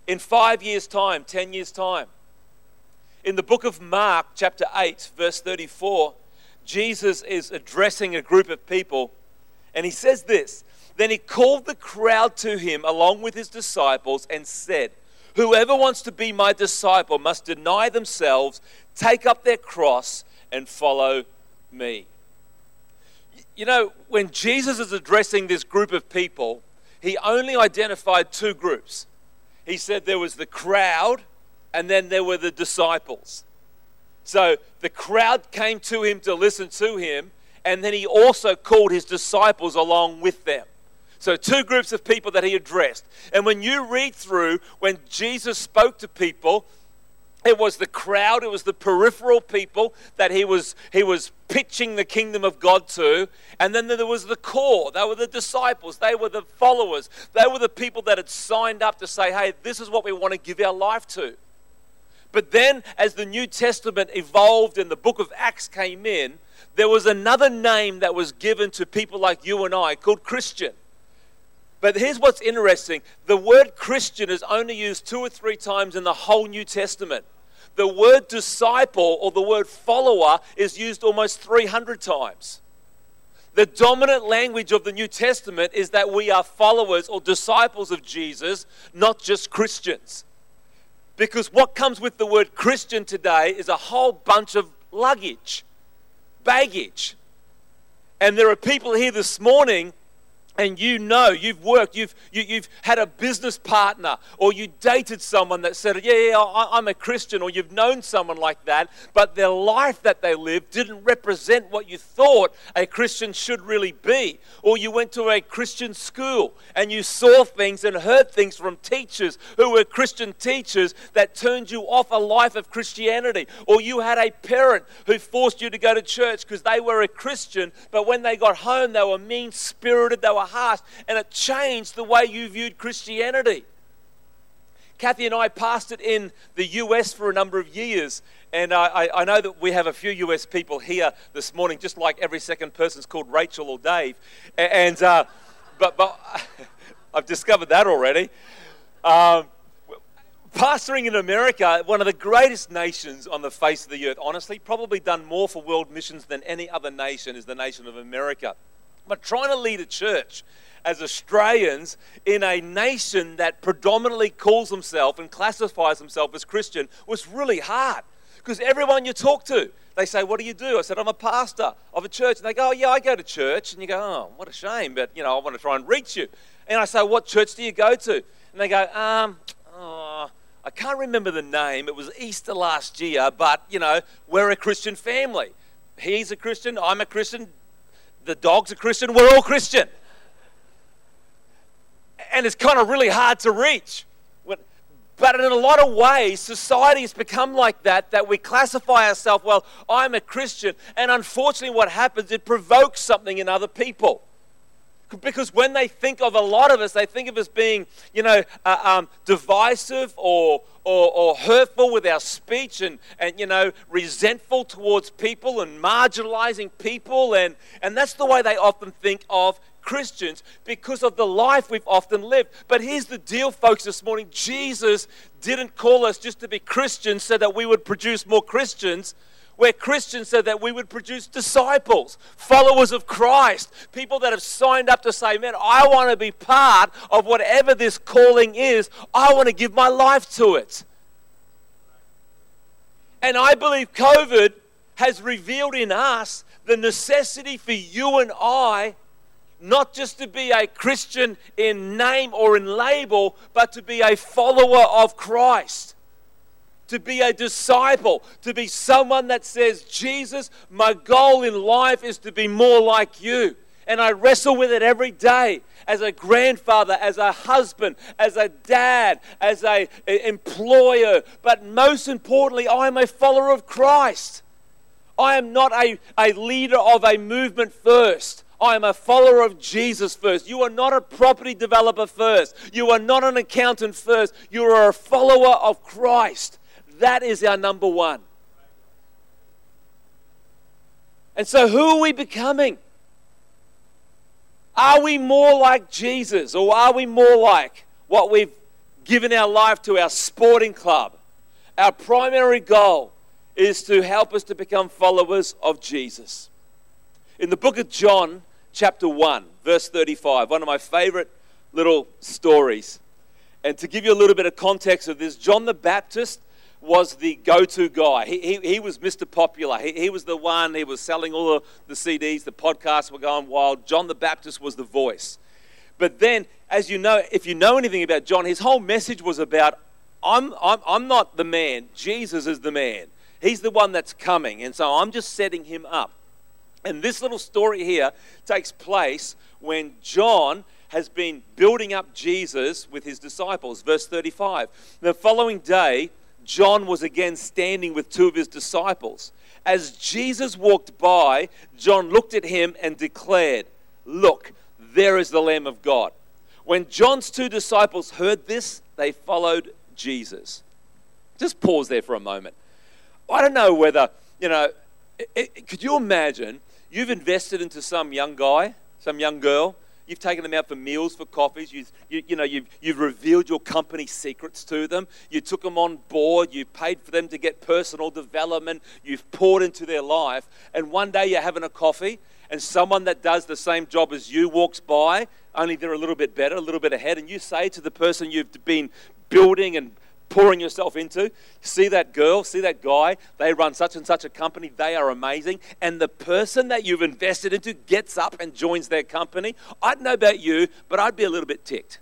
in 0.07 0.19
five 0.19 0.63
years' 0.63 0.87
time, 0.87 1.23
ten 1.23 1.53
years' 1.53 1.71
time? 1.71 2.07
In 3.23 3.35
the 3.35 3.43
book 3.43 3.63
of 3.63 3.81
Mark, 3.81 4.27
chapter 4.35 4.65
8, 4.75 5.11
verse 5.15 5.39
34, 5.41 6.13
Jesus 6.65 7.21
is 7.23 7.51
addressing 7.51 8.15
a 8.15 8.21
group 8.21 8.49
of 8.49 8.65
people, 8.67 9.11
and 9.73 9.85
he 9.85 9.91
says 9.91 10.23
this 10.23 10.63
Then 10.97 11.09
he 11.09 11.17
called 11.17 11.65
the 11.65 11.75
crowd 11.75 12.35
to 12.37 12.57
him 12.57 12.83
along 12.85 13.21
with 13.21 13.33
his 13.33 13.47
disciples 13.47 14.27
and 14.29 14.47
said, 14.47 14.91
Whoever 15.35 15.75
wants 15.75 16.01
to 16.03 16.11
be 16.11 16.31
my 16.31 16.53
disciple 16.53 17.17
must 17.17 17.45
deny 17.45 17.89
themselves, 17.89 18.61
take 18.95 19.25
up 19.25 19.43
their 19.43 19.57
cross, 19.57 20.23
and 20.51 20.69
follow 20.69 21.23
me. 21.71 22.05
You 23.55 23.65
know, 23.65 23.93
when 24.07 24.29
Jesus 24.29 24.79
is 24.79 24.91
addressing 24.91 25.47
this 25.47 25.63
group 25.63 25.91
of 25.91 26.09
people, 26.09 26.61
he 27.01 27.17
only 27.17 27.55
identified 27.55 28.31
two 28.31 28.53
groups. 28.53 29.07
He 29.65 29.77
said 29.77 30.05
there 30.05 30.19
was 30.19 30.35
the 30.35 30.45
crowd, 30.45 31.21
and 31.73 31.89
then 31.89 32.09
there 32.09 32.23
were 32.23 32.37
the 32.37 32.51
disciples. 32.51 33.43
So 34.23 34.57
the 34.81 34.89
crowd 34.89 35.51
came 35.51 35.79
to 35.81 36.03
him 36.03 36.19
to 36.21 36.35
listen 36.35 36.69
to 36.69 36.97
him, 36.97 37.31
and 37.65 37.83
then 37.83 37.93
he 37.93 38.05
also 38.05 38.55
called 38.55 38.91
his 38.91 39.05
disciples 39.05 39.75
along 39.75 40.21
with 40.21 40.45
them. 40.45 40.65
So, 41.23 41.37
two 41.37 41.63
groups 41.63 41.93
of 41.93 42.03
people 42.03 42.31
that 42.31 42.43
he 42.43 42.53
addressed. 42.53 43.05
And 43.31 43.45
when 43.45 43.61
you 43.61 43.85
read 43.85 44.13
through, 44.13 44.59
when 44.79 44.97
Jesus 45.07 45.57
spoke 45.57 45.97
to 45.99 46.07
people, 46.09 46.65
it 47.45 47.57
was 47.57 47.77
the 47.77 47.87
crowd, 47.87 48.43
it 48.43 48.51
was 48.51 48.63
the 48.63 48.73
peripheral 48.73 49.39
people 49.39 49.93
that 50.17 50.31
he 50.31 50.43
was, 50.43 50.75
he 50.91 51.01
was 51.01 51.31
pitching 51.47 51.95
the 51.95 52.03
kingdom 52.03 52.43
of 52.43 52.59
God 52.59 52.89
to. 52.89 53.29
And 53.57 53.73
then 53.73 53.87
there 53.87 54.05
was 54.05 54.25
the 54.25 54.35
core. 54.35 54.91
They 54.91 55.05
were 55.05 55.15
the 55.15 55.27
disciples, 55.27 55.99
they 55.99 56.13
were 56.13 56.27
the 56.27 56.41
followers, 56.41 57.09
they 57.31 57.45
were 57.49 57.59
the 57.59 57.69
people 57.69 58.01
that 58.01 58.17
had 58.17 58.27
signed 58.27 58.83
up 58.83 58.99
to 58.99 59.07
say, 59.07 59.31
hey, 59.31 59.53
this 59.63 59.79
is 59.79 59.89
what 59.89 60.03
we 60.03 60.11
want 60.11 60.33
to 60.33 60.37
give 60.37 60.59
our 60.59 60.73
life 60.73 61.07
to. 61.07 61.35
But 62.33 62.51
then, 62.51 62.83
as 62.97 63.13
the 63.13 63.25
New 63.25 63.47
Testament 63.47 64.09
evolved 64.13 64.77
and 64.77 64.91
the 64.91 64.97
book 64.97 65.19
of 65.19 65.31
Acts 65.37 65.69
came 65.69 66.05
in, 66.05 66.33
there 66.75 66.89
was 66.89 67.05
another 67.05 67.49
name 67.49 67.99
that 67.99 68.13
was 68.13 68.33
given 68.33 68.71
to 68.71 68.85
people 68.85 69.21
like 69.21 69.45
you 69.45 69.63
and 69.63 69.73
I 69.73 69.95
called 69.95 70.25
Christian. 70.25 70.73
But 71.83 71.97
here's 71.97 72.17
what's 72.17 72.39
interesting 72.39 73.01
the 73.25 73.35
word 73.35 73.75
Christian 73.75 74.29
is 74.29 74.41
only 74.43 74.73
used 74.73 75.05
two 75.05 75.19
or 75.19 75.27
three 75.27 75.57
times 75.57 75.97
in 75.97 76.05
the 76.05 76.13
whole 76.13 76.47
New 76.47 76.63
Testament. 76.63 77.25
The 77.75 77.85
word 77.85 78.29
disciple 78.29 79.17
or 79.19 79.31
the 79.31 79.41
word 79.41 79.67
follower 79.67 80.39
is 80.55 80.79
used 80.79 81.03
almost 81.03 81.41
300 81.41 81.99
times. 81.99 82.61
The 83.55 83.65
dominant 83.65 84.23
language 84.23 84.71
of 84.71 84.85
the 84.85 84.93
New 84.93 85.09
Testament 85.09 85.73
is 85.73 85.89
that 85.89 86.09
we 86.09 86.31
are 86.31 86.41
followers 86.41 87.09
or 87.09 87.19
disciples 87.19 87.91
of 87.91 88.01
Jesus, 88.01 88.65
not 88.93 89.19
just 89.19 89.49
Christians. 89.49 90.23
Because 91.17 91.51
what 91.51 91.75
comes 91.75 91.99
with 91.99 92.17
the 92.17 92.25
word 92.25 92.55
Christian 92.55 93.03
today 93.03 93.49
is 93.49 93.67
a 93.67 93.75
whole 93.75 94.13
bunch 94.13 94.55
of 94.55 94.69
luggage, 94.93 95.65
baggage. 96.45 97.17
And 98.21 98.37
there 98.37 98.49
are 98.49 98.55
people 98.55 98.93
here 98.93 99.11
this 99.11 99.37
morning 99.37 99.91
and 100.57 100.79
you 100.79 100.99
know 100.99 101.29
you've 101.29 101.63
worked 101.63 101.95
you've 101.95 102.13
you, 102.31 102.41
have 102.41 102.49
you 102.49 102.55
have 102.55 102.69
had 102.83 102.99
a 102.99 103.07
business 103.07 103.57
partner 103.57 104.17
or 104.37 104.53
you 104.53 104.67
dated 104.79 105.21
someone 105.21 105.61
that 105.61 105.75
said 105.75 106.03
yeah, 106.03 106.13
yeah 106.13 106.37
I, 106.37 106.77
i'm 106.77 106.87
a 106.87 106.93
christian 106.93 107.41
or 107.41 107.49
you've 107.49 107.71
known 107.71 108.01
someone 108.01 108.37
like 108.37 108.63
that 108.65 108.89
but 109.13 109.35
their 109.35 109.49
life 109.49 110.01
that 110.03 110.21
they 110.21 110.35
lived 110.35 110.71
didn't 110.71 111.03
represent 111.03 111.69
what 111.71 111.89
you 111.89 111.97
thought 111.97 112.53
a 112.75 112.85
christian 112.85 113.33
should 113.33 113.61
really 113.61 113.91
be. 113.91 114.39
Or 114.61 114.77
you 114.77 114.91
went 114.91 115.11
to 115.13 115.29
a 115.29 115.41
christian 115.41 115.93
school 115.93 116.53
and 116.75 116.91
you 116.91 117.03
saw 117.03 117.43
things 117.43 117.83
and 117.83 117.97
heard 117.97 118.31
things 118.31 118.55
from 118.55 118.77
teachers 118.77 119.37
who 119.57 119.71
were 119.71 119.83
christian 119.83 120.33
teachers 120.33 120.93
that 121.13 121.35
turned 121.35 121.71
you 121.71 121.81
off 121.81 122.11
a 122.11 122.17
life 122.17 122.55
of 122.55 122.69
christianity. 122.69 123.47
Or 123.67 123.81
you 123.81 123.99
had 123.99 124.17
a 124.17 124.31
parent 124.31 124.85
who 125.05 125.19
forced 125.19 125.61
you 125.61 125.69
to 125.69 125.77
go 125.77 125.93
to 125.93 126.01
church 126.01 126.43
because 126.43 126.61
they 126.61 126.79
were 126.79 127.01
a 127.01 127.07
christian 127.07 127.71
but 127.91 128.07
when 128.07 128.21
they 128.21 128.37
got 128.37 128.57
home 128.57 128.93
they 128.93 129.03
were 129.03 129.17
mean 129.17 129.51
spirited 129.51 130.21
they 130.21 130.29
were 130.29 130.42
heart, 130.45 130.81
and 131.07 131.17
it 131.17 131.29
changed 131.29 131.95
the 131.95 132.03
way 132.03 132.25
you 132.25 132.49
viewed 132.49 132.77
Christianity. 132.77 133.65
Kathy 134.97 135.25
and 135.25 135.35
I 135.35 135.49
pastored 135.49 135.99
in 135.99 136.31
the 136.55 136.65
US 136.65 137.11
for 137.13 137.29
a 137.29 137.33
number 137.33 137.59
of 137.59 137.75
years, 137.75 138.21
and 138.53 138.73
I, 138.73 139.09
I, 139.13 139.25
know 139.25 139.41
that 139.41 139.61
we 139.61 139.71
have 139.71 139.87
a 139.87 139.93
few 139.93 140.11
US 140.11 140.45
people 140.45 140.79
here 140.79 141.11
this 141.33 141.53
morning, 141.53 141.79
just 141.79 141.97
like 141.97 142.19
every 142.21 142.39
second 142.39 142.73
person's 142.73 143.05
called 143.05 143.31
Rachel 143.31 143.69
or 143.69 143.79
Dave. 143.79 144.15
And, 144.57 145.01
uh, 145.01 145.25
but, 145.79 145.97
but 145.97 146.19
I've 147.13 147.25
discovered 147.25 147.69
that 147.69 147.87
already. 147.87 148.29
Um, 149.03 149.47
pastoring 150.55 151.07
in 151.07 151.15
America, 151.15 151.81
one 151.85 151.99
of 151.99 152.05
the 152.05 152.13
greatest 152.13 152.71
nations 152.71 153.27
on 153.27 153.41
the 153.41 153.51
face 153.51 153.85
of 153.85 153.91
the 153.91 154.07
earth, 154.07 154.17
honestly, 154.21 154.59
probably 154.59 154.99
done 154.99 155.25
more 155.25 155.49
for 155.49 155.61
world 155.61 155.91
missions 155.91 156.25
than 156.25 156.43
any 156.43 156.69
other 156.69 156.91
nation, 156.91 157.35
is 157.35 157.45
the 157.45 157.55
nation 157.55 157.87
of 157.87 157.97
America. 157.97 158.55
But 159.07 159.21
trying 159.21 159.49
to 159.49 159.55
lead 159.55 159.79
a 159.79 159.85
church 159.85 160.43
as 160.85 161.01
Australians 161.01 161.97
in 162.25 162.43
a 162.43 162.59
nation 162.61 163.37
that 163.37 163.61
predominantly 163.61 164.29
calls 164.29 164.69
himself 164.69 165.19
and 165.19 165.31
classifies 165.31 165.99
himself 165.99 166.35
as 166.35 166.43
Christian 166.45 166.89
was 167.07 167.27
really 167.27 167.59
hard. 167.59 168.03
Because 168.37 168.59
everyone 168.59 169.05
you 169.05 169.13
talk 169.13 169.45
to, 169.45 169.71
they 169.95 170.05
say, 170.05 170.23
What 170.23 170.39
do 170.39 170.45
you 170.45 170.53
do? 170.53 170.77
I 170.77 170.81
said, 170.81 170.97
I'm 170.97 171.07
a 171.07 171.13
pastor 171.13 171.73
of 171.93 172.03
a 172.03 172.09
church. 172.09 172.37
And 172.37 172.45
they 172.45 172.53
go, 172.53 172.69
oh, 172.69 172.71
Yeah, 172.71 172.89
I 172.89 172.99
go 172.99 173.15
to 173.15 173.23
church. 173.23 173.73
And 173.73 173.81
you 173.81 173.87
go, 173.87 173.99
Oh, 173.99 174.33
what 174.35 174.49
a 174.49 174.53
shame, 174.53 174.95
but 174.95 175.11
you 175.15 175.23
know, 175.23 175.37
I 175.37 175.41
want 175.41 175.55
to 175.55 175.61
try 175.61 175.75
and 175.75 175.87
reach 175.87 176.17
you. 176.17 176.27
And 176.67 176.79
I 176.79 176.85
say, 176.85 177.01
What 177.01 177.25
church 177.25 177.55
do 177.55 177.63
you 177.63 177.71
go 177.71 177.95
to? 177.95 178.15
And 178.15 178.23
they 178.55 178.67
go, 178.67 178.87
Um, 178.93 179.37
oh, 179.75 180.29
I 180.65 180.69
can't 180.69 180.97
remember 180.97 181.31
the 181.31 181.41
name. 181.41 181.87
It 181.87 181.95
was 181.95 182.09
Easter 182.17 182.53
last 182.53 182.99
year, 182.99 183.29
but 183.31 183.63
you 183.69 183.79
know, 183.79 184.01
we're 184.27 184.49
a 184.49 184.55
Christian 184.55 184.95
family. 184.95 185.51
He's 185.97 186.31
a 186.31 186.35
Christian, 186.35 186.77
I'm 186.77 187.01
a 187.01 187.05
Christian, 187.05 187.49
the 188.25 188.35
dog's 188.35 188.71
a 188.71 188.75
Christian, 188.75 189.13
we're 189.13 189.29
all 189.29 189.41
Christian. 189.41 189.87
And 192.31 192.45
it's 192.45 192.55
kind 192.55 192.79
of 192.79 192.89
really 192.89 193.09
hard 193.09 193.39
to 193.39 193.51
reach. 193.51 194.05
But 195.15 195.39
in 195.39 195.51
a 195.51 195.55
lot 195.55 195.79
of 195.79 195.93
ways, 195.93 196.39
society 196.39 197.01
has 197.01 197.13
become 197.13 197.53
like 197.53 197.83
that, 197.83 198.11
that 198.11 198.27
we 198.27 198.37
classify 198.37 199.07
ourselves, 199.07 199.45
well, 199.45 199.63
I'm 199.87 200.15
a 200.15 200.19
Christian. 200.19 200.75
And 200.97 201.11
unfortunately, 201.11 201.75
what 201.75 201.89
happens, 201.89 202.31
it 202.31 202.45
provokes 202.45 202.99
something 202.99 203.37
in 203.37 203.47
other 203.47 203.67
people 203.67 204.23
because 205.21 205.53
when 205.53 205.73
they 205.73 205.87
think 205.87 206.21
of 206.21 206.35
a 206.35 206.39
lot 206.39 206.71
of 206.71 206.79
us, 206.81 206.93
they 206.93 207.05
think 207.05 207.29
of 207.29 207.37
us 207.37 207.47
being, 207.47 207.85
you 208.13 208.23
know, 208.23 208.43
uh, 208.65 208.77
um, 208.83 209.09
divisive 209.25 210.13
or, 210.17 210.61
or, 210.83 211.11
or, 211.11 211.35
hurtful 211.35 211.91
with 211.91 212.05
our 212.05 212.19
speech 212.19 212.81
and, 212.81 212.99
and, 213.19 213.39
you 213.39 213.45
know, 213.45 213.71
resentful 213.89 214.65
towards 214.65 215.09
people 215.09 215.61
and 215.61 215.81
marginalizing 215.81 216.69
people. 216.77 217.35
And, 217.35 217.55
and 217.81 217.95
that's 217.95 218.13
the 218.13 218.25
way 218.25 218.41
they 218.41 218.57
often 218.57 218.91
think 218.91 219.23
of 219.29 219.59
Christians 219.81 220.43
because 220.63 221.03
of 221.03 221.15
the 221.15 221.25
life 221.25 221.69
we've 221.69 221.87
often 221.87 222.21
lived. 222.21 222.49
But 222.67 222.81
here's 222.81 223.05
the 223.05 223.17
deal, 223.17 223.51
folks, 223.51 223.83
this 223.83 224.03
morning 224.03 224.27
Jesus 224.31 225.07
didn't 225.41 225.75
call 225.75 226.05
us 226.05 226.17
just 226.17 226.39
to 226.39 226.47
be 226.47 226.59
Christians 226.59 227.23
so 227.23 227.37
that 227.37 227.53
we 227.53 227.65
would 227.65 227.85
produce 227.85 228.25
more 228.25 228.41
Christians. 228.41 229.13
We're 229.55 229.73
Christians 229.73 230.29
so 230.29 230.41
that 230.41 230.61
we 230.61 230.71
would 230.71 230.89
produce 230.89 231.27
disciples, 231.27 232.17
followers 232.35 232.91
of 232.91 233.05
Christ, 233.05 233.71
people 233.91 234.19
that 234.19 234.33
have 234.33 234.41
signed 234.41 234.89
up 234.89 235.03
to 235.03 235.13
say, 235.13 235.37
Man, 235.37 235.53
I 235.55 235.87
want 235.87 236.09
to 236.09 236.17
be 236.17 236.31
part 236.31 236.91
of 237.11 237.25
whatever 237.25 237.75
this 237.75 237.97
calling 237.97 238.55
is. 238.55 238.89
I 239.13 239.33
want 239.33 239.47
to 239.47 239.53
give 239.53 239.73
my 239.73 239.89
life 239.89 240.29
to 240.35 240.55
it. 240.55 240.83
And 243.21 243.37
I 243.37 243.53
believe 243.53 243.93
COVID 243.93 244.53
has 244.95 245.21
revealed 245.21 245.75
in 245.75 245.91
us 245.91 246.43
the 246.65 246.75
necessity 246.75 247.57
for 247.57 247.71
you 247.71 248.19
and 248.19 248.31
I 248.39 248.95
not 249.61 249.93
just 249.93 250.17
to 250.19 250.27
be 250.27 250.51
a 250.51 250.67
Christian 250.67 251.37
in 251.55 251.95
name 251.95 252.33
or 252.33 252.57
in 252.57 252.65
label, 252.65 253.37
but 253.53 253.71
to 253.71 253.81
be 253.81 254.01
a 254.01 254.17
follower 254.17 254.85
of 254.85 255.15
Christ 255.15 255.92
to 256.87 256.99
be 256.99 257.21
a 257.21 257.33
disciple, 257.33 258.23
to 258.41 258.53
be 258.53 258.67
someone 258.67 259.27
that 259.27 259.45
says, 259.45 259.83
Jesus, 259.83 260.49
my 260.69 260.93
goal 260.93 261.43
in 261.43 261.61
life 261.61 262.03
is 262.03 262.17
to 262.19 262.31
be 262.31 262.47
more 262.47 262.81
like 262.81 263.21
you. 263.21 263.55
And 263.87 263.99
I 264.01 264.11
wrestle 264.11 264.55
with 264.55 264.71
it 264.71 264.81
every 264.81 265.11
day 265.11 265.61
as 265.87 266.01
a 266.01 266.11
grandfather, 266.11 266.97
as 266.99 267.17
a 267.17 267.31
husband, 267.31 267.95
as 268.17 268.37
a 268.37 268.49
dad, 268.49 269.19
as 269.41 269.63
a, 269.63 269.89
employer. 270.07 271.23
But 271.41 271.65
most 271.65 272.07
importantly, 272.07 272.67
I 272.67 272.87
am 272.87 272.97
a 272.97 273.07
follower 273.07 273.51
of 273.51 273.65
Christ. 273.65 274.41
I 275.17 275.37
am 275.37 275.53
not 275.53 275.71
a, 275.73 275.99
a 276.17 276.31
leader 276.33 276.77
of 276.77 277.03
a 277.03 277.17
movement 277.17 277.73
first. 277.73 278.43
I 278.59 278.75
am 278.75 278.83
a 278.83 278.93
follower 278.93 279.41
of 279.43 279.59
Jesus 279.59 280.15
first. 280.15 280.47
You 280.47 280.61
are 280.63 280.69
not 280.69 280.93
a 280.93 281.01
property 281.01 281.53
developer 281.53 282.07
first. 282.07 282.55
You 282.71 282.91
are 282.91 282.99
not 282.99 283.23
an 283.23 283.35
accountant 283.35 283.95
first. 283.95 284.33
You 284.49 284.63
are 284.63 284.89
a 284.89 284.93
follower 284.93 285.55
of 285.55 285.83
Christ. 285.83 286.59
That 287.03 287.21
is 287.21 287.43
our 287.43 287.57
number 287.57 287.85
one. 287.85 288.21
And 291.35 291.45
so, 291.45 291.67
who 291.67 291.81
are 291.81 291.99
we 291.99 292.13
becoming? 292.13 292.77
Are 294.73 295.01
we 295.01 295.17
more 295.17 295.59
like 295.59 295.91
Jesus 295.91 296.55
or 296.55 296.73
are 296.73 296.93
we 296.93 297.05
more 297.05 297.35
like 297.35 297.83
what 298.07 298.31
we've 298.31 298.53
given 299.03 299.33
our 299.33 299.49
life 299.49 299.81
to, 299.81 299.97
our 299.97 300.09
sporting 300.09 300.73
club? 300.73 301.11
Our 301.77 301.91
primary 301.91 302.61
goal 302.61 303.11
is 303.57 303.83
to 303.83 304.01
help 304.01 304.33
us 304.33 304.45
to 304.45 304.55
become 304.55 304.87
followers 304.87 305.55
of 305.61 305.81
Jesus. 305.81 306.47
In 307.37 307.49
the 307.49 307.57
book 307.57 307.77
of 307.77 307.89
John, 307.89 308.43
chapter 308.71 309.09
1, 309.09 309.43
verse 309.65 309.89
35, 309.89 310.49
one 310.49 310.61
of 310.61 310.67
my 310.67 310.77
favorite 310.77 311.29
little 311.73 312.07
stories. 312.21 313.01
And 313.61 313.77
to 313.79 313.89
give 313.89 314.05
you 314.05 314.13
a 314.13 314.15
little 314.15 314.37
bit 314.37 314.45
of 314.45 314.55
context 314.55 315.09
of 315.09 315.19
this, 315.19 315.35
John 315.35 315.65
the 315.65 315.73
Baptist 315.73 316.39
was 316.83 317.15
the 317.15 317.35
go 317.35 317.65
to 317.65 317.89
guy. 317.89 318.25
He, 318.25 318.39
he, 318.39 318.59
he, 318.73 318.79
was 318.79 318.97
Mr. 318.97 319.29
Popular. 319.29 319.77
He, 319.79 319.93
he 319.93 320.09
was 320.09 320.25
the 320.25 320.37
one, 320.37 320.75
he 320.75 320.83
was 320.83 320.99
selling 320.99 321.33
all 321.33 321.53
the, 321.55 321.61
the 321.87 321.93
CDs, 321.93 322.43
the 322.43 322.51
podcasts 322.51 323.11
were 323.11 323.19
going 323.19 323.47
wild. 323.47 323.85
John 323.85 324.07
the 324.07 324.15
Baptist 324.15 324.59
was 324.61 324.75
the 324.75 324.83
voice. 324.83 325.37
But 325.97 326.19
then, 326.19 326.45
as 326.69 326.89
you 326.89 326.97
know, 326.97 327.21
if 327.31 327.45
you 327.45 327.55
know 327.55 327.77
anything 327.77 328.03
about 328.03 328.25
John, 328.25 328.45
his 328.45 328.59
whole 328.59 328.79
message 328.79 329.21
was 329.21 329.39
about 329.39 329.79
I'm, 330.23 330.53
I'm, 330.61 330.79
I'm 330.87 331.07
not 331.07 331.37
the 331.37 331.43
man, 331.43 331.87
Jesus 331.95 332.47
is 332.47 332.61
the 332.61 332.71
man. 332.71 333.07
He's 333.41 333.61
the 333.61 333.71
one 333.71 333.91
that's 333.91 334.13
coming. 334.13 334.63
And 334.63 334.73
so 334.73 334.93
I'm 334.93 335.11
just 335.11 335.33
setting 335.33 335.65
him 335.65 335.85
up. 335.85 336.11
And 336.85 337.01
this 337.01 337.21
little 337.21 337.39
story 337.39 337.83
here 337.83 338.11
takes 338.45 338.71
place 338.71 339.35
when 339.59 339.93
John 340.01 340.63
has 340.89 341.09
been 341.09 341.43
building 341.55 341.93
up 341.93 342.13
Jesus 342.13 342.89
with 342.89 343.03
his 343.03 343.19
disciples. 343.19 343.81
Verse 343.81 344.07
35. 344.07 344.69
The 345.01 345.13
following 345.13 345.59
day, 345.59 346.09
John 346.45 346.85
was 346.85 347.03
again 347.03 347.35
standing 347.35 347.93
with 347.93 348.09
two 348.09 348.27
of 348.27 348.35
his 348.35 348.47
disciples. 348.47 349.31
As 349.65 349.91
Jesus 349.91 350.57
walked 350.57 350.97
by, 350.97 351.49
John 351.77 352.09
looked 352.09 352.33
at 352.33 352.45
him 352.45 352.75
and 352.81 352.97
declared, 352.97 353.65
Look, 354.05 354.51
there 354.79 355.17
is 355.17 355.29
the 355.29 355.41
Lamb 355.41 355.65
of 355.65 355.81
God. 355.81 356.11
When 356.65 356.87
John's 356.89 357.29
two 357.29 357.49
disciples 357.49 358.11
heard 358.11 358.47
this, 358.47 358.81
they 358.95 359.11
followed 359.11 359.73
Jesus. 359.95 360.63
Just 361.37 361.59
pause 361.59 361.87
there 361.87 362.01
for 362.01 362.15
a 362.15 362.19
moment. 362.19 362.55
I 363.29 363.41
don't 363.41 363.53
know 363.53 363.73
whether, 363.73 364.09
you 364.39 364.49
know, 364.49 364.69
it, 365.17 365.29
it, 365.35 365.67
could 365.67 365.83
you 365.83 365.95
imagine 365.97 366.59
you've 366.91 367.09
invested 367.09 367.61
into 367.61 367.81
some 367.81 368.13
young 368.13 368.35
guy, 368.35 368.75
some 368.99 369.19
young 369.19 369.39
girl, 369.39 369.75
You've 370.05 370.19
taken 370.19 370.43
them 370.43 370.53
out 370.53 370.67
for 370.67 370.75
meals, 370.75 371.15
for 371.15 371.25
coffees. 371.25 371.71
You've, 371.71 371.91
you, 372.09 372.23
you 372.27 372.35
know, 372.35 372.43
you've, 372.43 372.67
you've 372.81 372.99
revealed 372.99 373.49
your 373.49 373.59
company 373.59 374.05
secrets 374.05 374.63
to 374.65 374.87
them. 374.87 375.07
You 375.29 375.41
took 375.41 375.61
them 375.61 375.77
on 375.77 375.99
board. 376.09 376.53
You 376.53 376.65
paid 376.65 377.01
for 377.01 377.11
them 377.11 377.27
to 377.29 377.37
get 377.37 377.61
personal 377.61 378.09
development. 378.09 378.83
You've 379.03 379.29
poured 379.31 379.63
into 379.63 379.85
their 379.85 380.01
life. 380.01 380.47
And 380.73 380.91
one 380.91 381.11
day 381.11 381.27
you're 381.27 381.41
having 381.41 381.63
a 381.63 381.69
coffee, 381.69 382.19
and 382.49 382.61
someone 382.61 383.05
that 383.05 383.23
does 383.23 383.45
the 383.45 383.55
same 383.55 383.87
job 383.87 384.13
as 384.13 384.31
you 384.31 384.49
walks 384.49 384.79
by, 384.79 385.27
only 385.55 385.75
they're 385.75 385.93
a 385.93 385.97
little 385.97 386.15
bit 386.15 386.35
better, 386.35 386.55
a 386.55 386.61
little 386.61 386.79
bit 386.79 386.93
ahead, 386.93 387.17
and 387.17 387.29
you 387.29 387.39
say 387.39 387.69
to 387.69 387.81
the 387.81 387.91
person 387.91 388.29
you've 388.29 388.65
been 388.65 388.89
building 389.29 389.77
and 389.77 389.91
pouring 390.33 390.59
yourself 390.59 390.95
into. 390.95 391.31
See 391.61 391.87
that 391.89 392.11
girl, 392.11 392.43
see 392.43 392.59
that 392.61 392.81
guy, 392.81 393.17
they 393.37 393.53
run 393.53 393.75
such 393.75 393.95
and 393.95 394.05
such 394.05 394.25
a 394.25 394.29
company, 394.29 394.71
they 394.75 394.95
are 394.95 395.11
amazing. 395.11 395.59
And 395.79 396.01
the 396.01 396.07
person 396.07 396.69
that 396.69 396.83
you've 396.83 397.03
invested 397.03 397.53
into 397.53 397.73
gets 397.73 398.17
up 398.17 398.35
and 398.39 398.55
joins 398.55 398.87
their 398.87 399.03
company. 399.03 399.55
I 399.81 399.93
don't 399.93 400.03
know 400.03 400.13
about 400.13 400.39
you, 400.39 400.67
but 400.89 400.99
I'd 400.99 401.15
be 401.15 401.23
a 401.23 401.29
little 401.29 401.45
bit 401.45 401.65
ticked. 401.65 401.99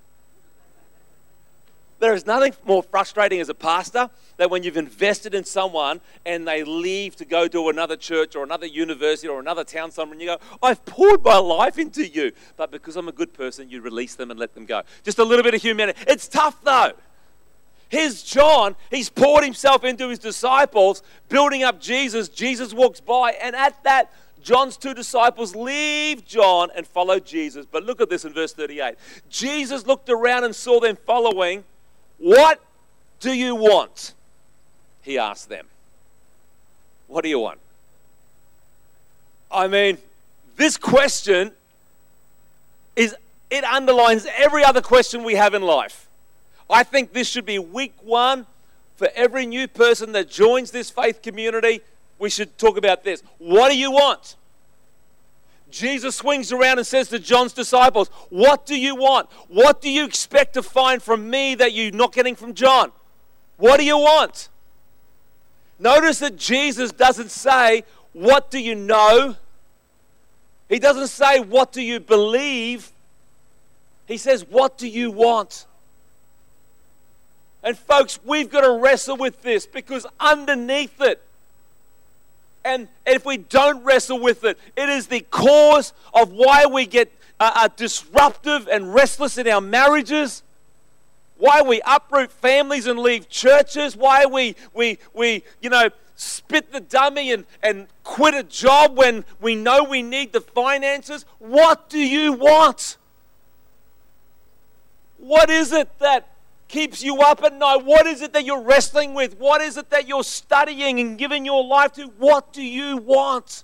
There 1.99 2.13
is 2.13 2.25
nothing 2.25 2.53
more 2.65 2.81
frustrating 2.81 3.41
as 3.41 3.49
a 3.49 3.53
pastor 3.53 4.09
than 4.37 4.49
when 4.49 4.63
you've 4.63 4.77
invested 4.77 5.35
in 5.35 5.43
someone 5.43 5.99
and 6.25 6.47
they 6.47 6.63
leave 6.63 7.17
to 7.17 7.25
go 7.25 7.49
to 7.49 7.67
another 7.67 7.97
church 7.97 8.35
or 8.35 8.43
another 8.43 8.65
university 8.65 9.27
or 9.27 9.41
another 9.41 9.65
town 9.65 9.91
somewhere 9.91 10.13
and 10.13 10.21
you 10.21 10.27
go, 10.27 10.37
I've 10.63 10.83
poured 10.85 11.21
my 11.21 11.37
life 11.37 11.77
into 11.77 12.07
you. 12.07 12.31
But 12.55 12.71
because 12.71 12.95
I'm 12.95 13.09
a 13.09 13.11
good 13.11 13.33
person, 13.33 13.69
you 13.69 13.81
release 13.81 14.15
them 14.15 14.31
and 14.31 14.39
let 14.39 14.55
them 14.55 14.65
go. 14.65 14.81
Just 15.03 15.19
a 15.19 15.23
little 15.23 15.43
bit 15.43 15.53
of 15.53 15.61
humanity. 15.61 15.99
It's 16.07 16.29
tough 16.29 16.63
though. 16.63 16.93
Here's 17.91 18.23
John. 18.23 18.77
He's 18.89 19.09
poured 19.09 19.43
himself 19.43 19.83
into 19.83 20.07
his 20.07 20.17
disciples, 20.17 21.03
building 21.27 21.61
up 21.61 21.81
Jesus. 21.81 22.29
Jesus 22.29 22.73
walks 22.73 23.01
by, 23.01 23.31
and 23.31 23.53
at 23.53 23.83
that, 23.83 24.13
John's 24.41 24.77
two 24.77 24.93
disciples 24.93 25.57
leave 25.57 26.25
John 26.25 26.69
and 26.73 26.87
follow 26.87 27.19
Jesus. 27.19 27.65
But 27.69 27.83
look 27.83 27.99
at 27.99 28.09
this 28.09 28.23
in 28.23 28.31
verse 28.31 28.53
38. 28.53 28.95
Jesus 29.29 29.85
looked 29.85 30.09
around 30.09 30.45
and 30.45 30.55
saw 30.55 30.79
them 30.79 30.95
following. 31.05 31.65
What 32.17 32.61
do 33.19 33.33
you 33.33 33.55
want? 33.55 34.13
He 35.01 35.17
asked 35.17 35.49
them. 35.49 35.67
What 37.07 37.23
do 37.23 37.29
you 37.29 37.39
want? 37.39 37.59
I 39.51 39.67
mean, 39.67 39.97
this 40.55 40.77
question 40.77 41.51
is 42.95 43.13
it 43.49 43.65
underlines 43.65 44.25
every 44.37 44.63
other 44.63 44.81
question 44.81 45.25
we 45.25 45.35
have 45.35 45.53
in 45.53 45.61
life. 45.61 46.07
I 46.71 46.83
think 46.83 47.13
this 47.13 47.27
should 47.27 47.45
be 47.45 47.59
week 47.59 47.93
one 48.01 48.45
for 48.95 49.09
every 49.15 49.45
new 49.45 49.67
person 49.67 50.13
that 50.13 50.29
joins 50.29 50.71
this 50.71 50.89
faith 50.89 51.21
community. 51.21 51.81
We 52.17 52.29
should 52.29 52.57
talk 52.57 52.77
about 52.77 53.03
this. 53.03 53.23
What 53.39 53.69
do 53.69 53.77
you 53.77 53.91
want? 53.91 54.35
Jesus 55.71 56.17
swings 56.17 56.51
around 56.51 56.77
and 56.77 56.85
says 56.85 57.09
to 57.09 57.19
John's 57.19 57.53
disciples, 57.53 58.09
What 58.29 58.65
do 58.65 58.79
you 58.79 58.95
want? 58.95 59.29
What 59.47 59.81
do 59.81 59.89
you 59.89 60.05
expect 60.05 60.53
to 60.53 60.63
find 60.63 61.01
from 61.01 61.29
me 61.29 61.55
that 61.55 61.73
you're 61.73 61.91
not 61.91 62.13
getting 62.13 62.35
from 62.35 62.53
John? 62.53 62.91
What 63.57 63.77
do 63.77 63.85
you 63.85 63.97
want? 63.97 64.49
Notice 65.79 66.19
that 66.19 66.37
Jesus 66.37 66.91
doesn't 66.91 67.31
say, 67.31 67.83
What 68.13 68.51
do 68.51 68.59
you 68.59 68.75
know? 68.75 69.35
He 70.69 70.77
doesn't 70.79 71.07
say, 71.07 71.39
What 71.39 71.71
do 71.71 71.81
you 71.81 71.99
believe? 71.99 72.91
He 74.07 74.17
says, 74.17 74.45
What 74.47 74.77
do 74.77 74.87
you 74.87 75.09
want? 75.09 75.65
And 77.63 77.77
folks, 77.77 78.19
we've 78.25 78.49
got 78.49 78.61
to 78.61 78.71
wrestle 78.71 79.17
with 79.17 79.41
this 79.41 79.65
because 79.65 80.05
underneath 80.19 80.99
it, 81.01 81.21
and 82.63 82.87
if 83.05 83.25
we 83.25 83.37
don't 83.37 83.83
wrestle 83.83 84.19
with 84.19 84.43
it, 84.43 84.57
it 84.75 84.89
is 84.89 85.07
the 85.07 85.21
cause 85.31 85.93
of 86.13 86.31
why 86.31 86.65
we 86.65 86.85
get 86.85 87.11
uh, 87.39 87.51
uh, 87.55 87.69
disruptive 87.75 88.67
and 88.67 88.93
restless 88.93 89.37
in 89.37 89.47
our 89.47 89.61
marriages, 89.61 90.43
why 91.37 91.61
we 91.61 91.81
uproot 91.85 92.31
families 92.31 92.85
and 92.85 92.99
leave 92.99 93.29
churches, 93.29 93.95
why 93.95 94.25
we, 94.25 94.55
we, 94.75 94.99
we 95.13 95.43
you 95.59 95.69
know, 95.69 95.89
spit 96.15 96.71
the 96.71 96.79
dummy 96.79 97.31
and, 97.31 97.45
and 97.63 97.87
quit 98.03 98.35
a 98.35 98.43
job 98.43 98.95
when 98.95 99.25
we 99.39 99.55
know 99.55 99.83
we 99.83 100.03
need 100.03 100.33
the 100.33 100.41
finances. 100.41 101.25
What 101.39 101.89
do 101.89 101.97
you 101.97 102.33
want? 102.33 102.97
What 105.17 105.49
is 105.49 105.71
it 105.71 105.89
that 105.97 106.30
keeps 106.71 107.03
you 107.03 107.21
up 107.21 107.43
at 107.43 107.53
night? 107.53 107.83
What 107.83 108.07
is 108.07 108.21
it 108.21 108.33
that 108.33 108.45
you're 108.45 108.61
wrestling 108.61 109.13
with? 109.13 109.37
What 109.37 109.61
is 109.61 109.77
it 109.77 109.89
that 109.89 110.07
you're 110.07 110.23
studying 110.23 110.99
and 110.99 111.17
giving 111.17 111.45
your 111.45 111.63
life 111.63 111.91
to? 111.93 112.03
What 112.17 112.53
do 112.53 112.63
you 112.63 112.97
want? 112.97 113.63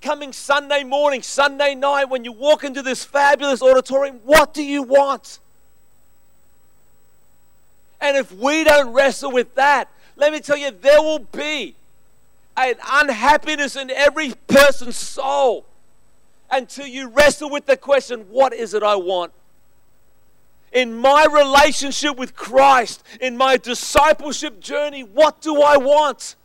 Coming 0.00 0.32
Sunday 0.32 0.84
morning, 0.84 1.22
Sunday 1.22 1.74
night, 1.74 2.04
when 2.04 2.24
you 2.24 2.32
walk 2.32 2.64
into 2.64 2.82
this 2.82 3.04
fabulous 3.04 3.60
auditorium, 3.60 4.20
what 4.24 4.54
do 4.54 4.62
you 4.62 4.82
want? 4.82 5.40
And 8.00 8.16
if 8.16 8.32
we 8.32 8.64
don't 8.64 8.94
wrestle 8.94 9.32
with 9.32 9.54
that, 9.56 9.88
let 10.16 10.32
me 10.32 10.40
tell 10.40 10.56
you, 10.56 10.70
there 10.70 11.02
will 11.02 11.18
be 11.18 11.74
an 12.56 12.76
unhappiness 12.90 13.76
in 13.76 13.90
every 13.90 14.34
person's 14.46 14.96
soul 14.96 15.66
until 16.50 16.86
you 16.86 17.08
wrestle 17.08 17.50
with 17.50 17.66
the 17.66 17.76
question 17.76 18.20
what 18.30 18.54
is 18.54 18.72
it 18.72 18.82
I 18.82 18.94
want? 18.94 19.32
In 20.72 20.94
my 20.96 21.24
relationship 21.24 22.16
with 22.16 22.36
Christ, 22.36 23.02
in 23.20 23.36
my 23.36 23.56
discipleship 23.56 24.60
journey, 24.60 25.02
what 25.02 25.40
do 25.40 25.62
I 25.62 25.76
want? 25.76 26.36